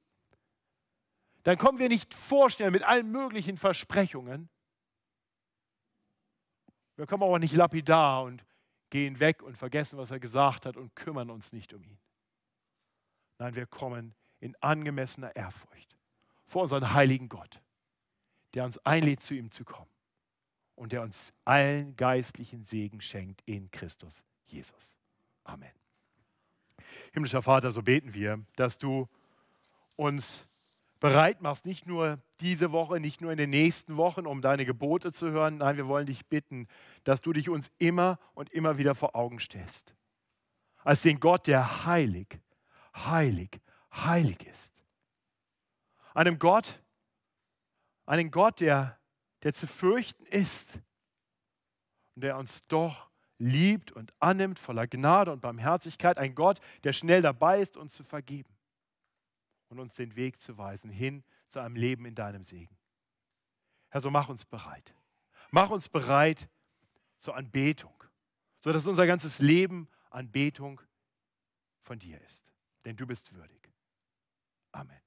dann 1.42 1.58
kommen 1.58 1.78
wir 1.78 1.90
nicht 1.90 2.14
vorstellen 2.14 2.72
mit 2.72 2.82
allen 2.82 3.10
möglichen 3.10 3.58
Versprechungen. 3.58 4.48
Wir 6.96 7.06
kommen 7.06 7.22
aber 7.22 7.38
nicht 7.38 7.54
lapidar 7.54 8.22
und 8.24 8.44
gehen 8.88 9.20
weg 9.20 9.42
und 9.42 9.58
vergessen, 9.58 9.98
was 9.98 10.10
er 10.10 10.18
gesagt 10.18 10.64
hat 10.64 10.78
und 10.78 10.96
kümmern 10.96 11.30
uns 11.30 11.52
nicht 11.52 11.74
um 11.74 11.84
ihn. 11.84 11.98
Nein, 13.40 13.54
wir 13.54 13.66
kommen 13.66 14.14
in 14.40 14.54
angemessener 14.60 15.34
Ehrfurcht 15.34 15.96
vor 16.44 16.62
unseren 16.62 16.92
heiligen 16.92 17.30
Gott, 17.30 17.62
der 18.52 18.66
uns 18.66 18.76
einlädt, 18.84 19.22
zu 19.22 19.34
ihm 19.34 19.50
zu 19.50 19.64
kommen 19.64 19.90
und 20.74 20.92
der 20.92 21.00
uns 21.00 21.32
allen 21.46 21.96
geistlichen 21.96 22.66
Segen 22.66 23.00
schenkt 23.00 23.40
in 23.46 23.70
Christus 23.70 24.24
Jesus. 24.44 24.94
Amen. 25.44 25.72
Himmlischer 27.12 27.40
Vater, 27.40 27.70
so 27.70 27.82
beten 27.82 28.12
wir, 28.12 28.44
dass 28.56 28.76
du 28.76 29.08
uns 29.96 30.46
bereit 31.00 31.40
machst, 31.40 31.64
nicht 31.64 31.86
nur 31.86 32.20
diese 32.40 32.72
Woche, 32.72 33.00
nicht 33.00 33.22
nur 33.22 33.32
in 33.32 33.38
den 33.38 33.50
nächsten 33.50 33.96
Wochen, 33.96 34.26
um 34.26 34.42
deine 34.42 34.66
Gebote 34.66 35.14
zu 35.14 35.30
hören. 35.30 35.56
Nein, 35.56 35.78
wir 35.78 35.88
wollen 35.88 36.04
dich 36.04 36.26
bitten, 36.26 36.68
dass 37.04 37.22
du 37.22 37.32
dich 37.32 37.48
uns 37.48 37.70
immer 37.78 38.18
und 38.34 38.50
immer 38.50 38.76
wieder 38.76 38.94
vor 38.94 39.16
Augen 39.16 39.40
stellst. 39.40 39.94
Als 40.84 41.00
den 41.00 41.20
Gott, 41.20 41.46
der 41.46 41.86
heilig, 41.86 42.38
heilig, 43.06 43.60
heilig 43.92 44.44
ist. 44.46 44.74
Einem 46.14 46.38
Gott, 46.38 46.82
einen 48.06 48.30
Gott, 48.30 48.60
der, 48.60 48.98
der 49.42 49.54
zu 49.54 49.66
fürchten 49.66 50.26
ist 50.26 50.80
und 52.14 52.22
der 52.22 52.36
uns 52.36 52.66
doch 52.66 53.08
liebt 53.38 53.92
und 53.92 54.12
annimmt, 54.18 54.58
voller 54.58 54.86
Gnade 54.86 55.32
und 55.32 55.40
Barmherzigkeit. 55.40 56.18
Ein 56.18 56.34
Gott, 56.34 56.60
der 56.84 56.92
schnell 56.92 57.22
dabei 57.22 57.60
ist, 57.60 57.76
uns 57.76 57.94
zu 57.94 58.04
vergeben 58.04 58.54
und 59.68 59.78
uns 59.78 59.94
den 59.94 60.16
Weg 60.16 60.40
zu 60.40 60.58
weisen 60.58 60.90
hin 60.90 61.24
zu 61.48 61.60
einem 61.60 61.76
Leben 61.76 62.04
in 62.04 62.14
deinem 62.14 62.42
Segen. 62.42 62.76
Herr, 63.88 64.00
so 64.00 64.10
mach 64.10 64.28
uns 64.28 64.44
bereit. 64.44 64.94
Mach 65.50 65.70
uns 65.70 65.88
bereit 65.88 66.48
zur 67.18 67.36
Anbetung, 67.36 68.04
sodass 68.60 68.86
unser 68.86 69.06
ganzes 69.06 69.40
Leben 69.40 69.88
Anbetung 70.10 70.80
von 71.82 71.98
dir 71.98 72.20
ist 72.22 72.49
denn 72.84 72.96
du 72.96 73.06
bist 73.06 73.32
würdig. 73.34 73.72
Amen. 74.72 74.99